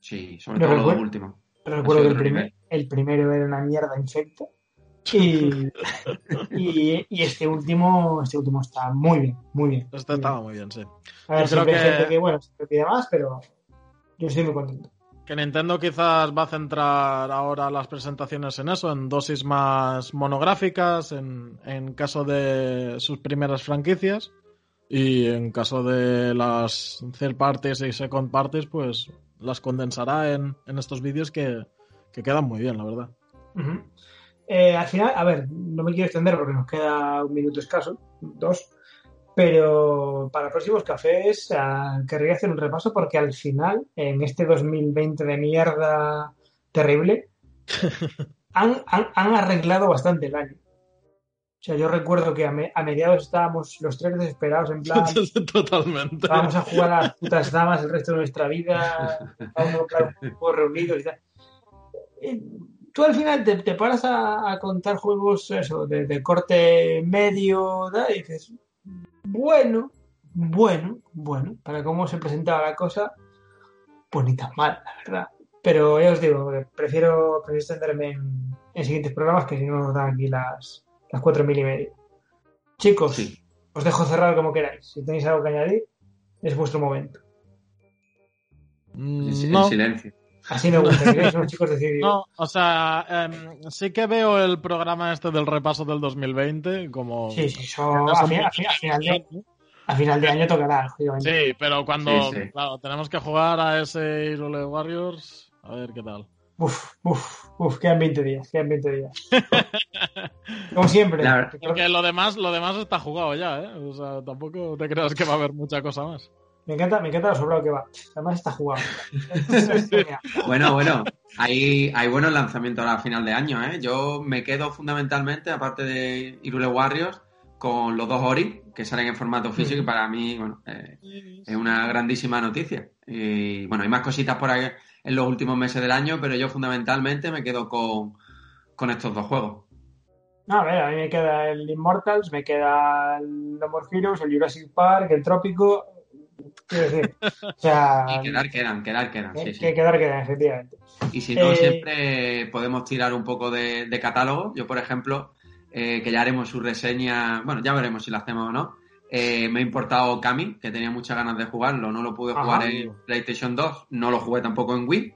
[0.00, 1.02] Sí, sobre Lo todo lo recuerdo.
[1.02, 1.38] último.
[1.64, 4.44] Recuerdo que el, primer- el primero era una mierda infecta.
[5.12, 5.66] Y,
[6.50, 9.88] y, y este último este último está muy bien, muy bien.
[9.92, 10.82] Este estaba muy bien, sí.
[11.28, 13.40] A ver, Yo creo siempre hay que- gente que, bueno, se pide más, pero
[14.18, 14.90] yo estoy muy contento.
[15.24, 21.12] Que Nintendo quizás va a centrar ahora las presentaciones en eso, en dosis más monográficas,
[21.12, 24.32] en, en caso de sus primeras franquicias.
[24.88, 29.08] Y en caso de las third parties y second parties, pues
[29.40, 31.64] las condensará en, en estos vídeos que,
[32.12, 33.10] que quedan muy bien, la verdad.
[34.46, 37.98] Eh, al final, a ver, no me quiero extender porque nos queda un minuto escaso,
[38.20, 38.70] dos,
[39.34, 45.24] pero para próximos cafés ah, querría hacer un repaso porque al final, en este 2020
[45.24, 46.32] de mierda
[46.72, 47.28] terrible,
[48.52, 50.56] han, han- han arreglado bastante el año.
[51.60, 55.04] O sea, yo recuerdo que a, me- a mediados estábamos los tres desesperados, en plan,
[55.52, 56.26] Totalmente.
[56.26, 59.18] vamos a jugar a las putas damas el resto de nuestra vida,
[59.54, 61.20] vamos a reunidos y tal.
[62.22, 62.40] Eh,
[62.92, 67.88] Tú al final te, te paras a, a contar juegos eso, de, de corte medio,
[67.92, 68.10] ¿da?
[68.10, 68.52] y dices,
[69.22, 69.92] bueno,
[70.34, 73.12] bueno, bueno, para cómo se presentaba la cosa,
[74.10, 75.28] pues ni tan mal, la verdad.
[75.62, 79.94] Pero ya os digo, prefiero, prefiero extenderme en, en siguientes programas que si no nos
[79.94, 81.92] dan aquí las, las cuatro mil y medio.
[82.78, 83.38] Chicos, Sí.
[83.74, 84.86] os dejo cerrar como queráis.
[84.90, 85.84] Si tenéis algo que añadir,
[86.42, 87.20] es vuestro momento.
[88.94, 90.12] Mm, En, en silencio.
[90.48, 92.10] Así me gusta, que son chicos decididos.
[92.10, 97.30] no, o sea, em, sí que veo el programa este del repaso del 2020 como...
[97.30, 99.26] Sí, sí, son, a, fi- a fi- a final de,
[99.86, 100.88] a final de año tocará.
[101.20, 102.50] Sí, pero cuando Sí, sí.
[102.52, 106.26] claro, tenemos que jugar a ese Irule Warriors, a ver qué tal.
[106.60, 109.30] Uf, uf, uf, quedan 20 días, quedan 20 días.
[110.74, 111.24] Como siempre.
[111.58, 113.68] Porque lo demás, lo demás está jugado ya, ¿eh?
[113.78, 116.30] O sea, tampoco te creas que va a haber mucha cosa más.
[116.66, 117.86] Me encanta, me encanta lo sobrado que va.
[118.14, 118.82] Además está jugado.
[120.46, 121.02] Bueno, bueno,
[121.38, 123.78] hay, hay buenos lanzamientos a final de año, ¿eh?
[123.80, 127.22] Yo me quedo fundamentalmente, aparte de Irule Warriors,
[127.58, 130.98] con los dos Ori, que salen en formato físico y para mí, bueno, eh,
[131.46, 132.90] es una grandísima noticia.
[133.06, 134.70] Y bueno, hay más cositas por ahí
[135.04, 138.14] en los últimos meses del año, pero yo fundamentalmente me quedo con,
[138.76, 139.64] con estos dos juegos.
[140.46, 144.20] No, a ver, a mí me queda el Immortals, me queda el No More Heroes,
[144.20, 145.86] el Jurassic Park, el Trópico.
[146.66, 149.60] Quiero decir, o sea, Y quedar quedan, quedar quedan, que, sí, sí.
[149.60, 150.76] que quedar queda, efectivamente.
[151.12, 154.52] Y si no, Eh, siempre podemos tirar un poco de, de catálogo.
[154.56, 155.34] Yo, por ejemplo,
[155.72, 158.76] eh, que ya haremos su reseña, bueno, ya veremos si la hacemos o no.
[159.10, 162.44] Eh, me he importado Kami, que tenía muchas ganas de jugarlo, no lo pude Ajá.
[162.44, 165.14] jugar en PlayStation 2, no lo jugué tampoco en Wii.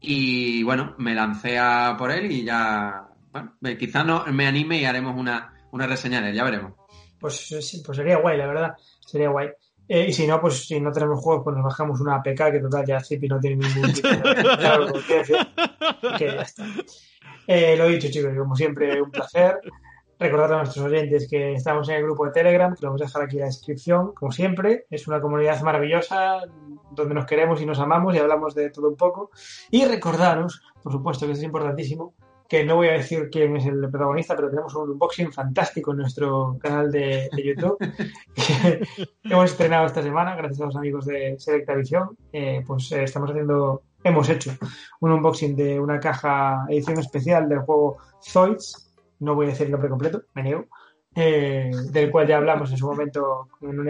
[0.00, 4.84] Y bueno, me lancé a por él y ya, bueno, quizás no, me anime y
[4.84, 6.72] haremos una, una reseña de él, ya veremos.
[7.18, 8.74] Pues, sí, pues sería guay, la verdad.
[9.00, 9.48] Sería guay.
[9.88, 12.60] Eh, y si no, pues si no tenemos juegos, pues nos bajamos una APK que
[12.60, 14.42] total ya Zipi no tiene ningún tipo de...
[14.58, 14.92] Claro,
[16.18, 16.64] que ya está.
[17.46, 19.60] Eh, lo dicho, chicos, como siempre, un placer.
[20.24, 23.04] Recordar a nuestros oyentes que estamos en el grupo de Telegram, que lo vamos a
[23.04, 24.86] dejar aquí en la descripción, como siempre.
[24.88, 26.40] Es una comunidad maravillosa
[26.92, 29.30] donde nos queremos y nos amamos y hablamos de todo un poco.
[29.70, 32.14] Y recordaros, por supuesto, que es importantísimo,
[32.48, 35.98] que no voy a decir quién es el protagonista, pero tenemos un unboxing fantástico en
[35.98, 37.76] nuestro canal de, YouTube
[38.34, 38.80] que
[39.24, 42.16] hemos estrenado esta semana gracias a los amigos de Selecta Visión.
[42.32, 44.52] Eh, pues eh, estamos haciendo, hemos hecho
[45.00, 48.83] un unboxing de una caja edición especial del juego Zoids,
[49.20, 50.66] no voy a decir el nombre completo, me niego,
[51.16, 53.88] eh, del cual ya hablamos en su momento en un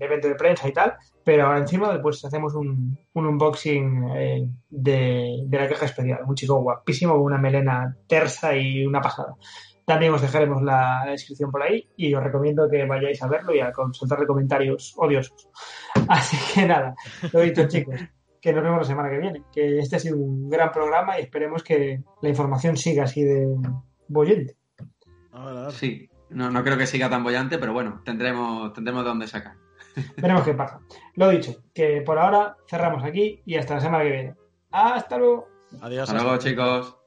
[0.00, 0.94] evento de prensa y tal,
[1.24, 6.34] pero ahora encima pues hacemos un, un unboxing eh, de, de la caja especial, un
[6.34, 9.36] chico guapísimo una melena tersa y una pasada.
[9.90, 13.60] También os dejaremos la, descripción por ahí y os recomiendo que vayáis a verlo y
[13.60, 15.48] a soltarle comentarios odiosos.
[16.08, 16.94] Así que nada,
[17.32, 17.96] lo dicho chicos,
[18.40, 21.22] que nos vemos la semana que viene, que este ha sido un gran programa y
[21.22, 23.46] esperemos que la información siga así de
[24.10, 24.56] bollente.
[25.32, 25.72] A ver, a ver.
[25.72, 29.54] Sí, no, no creo que siga tan bollante, pero bueno, tendremos, tendremos de dónde sacar.
[30.16, 30.80] Veremos qué pasa.
[31.14, 34.34] Lo dicho, que por ahora cerramos aquí y hasta la semana que viene.
[34.70, 35.48] Hasta luego.
[35.80, 36.08] Adiós.
[36.08, 36.99] Hasta luego, chicos.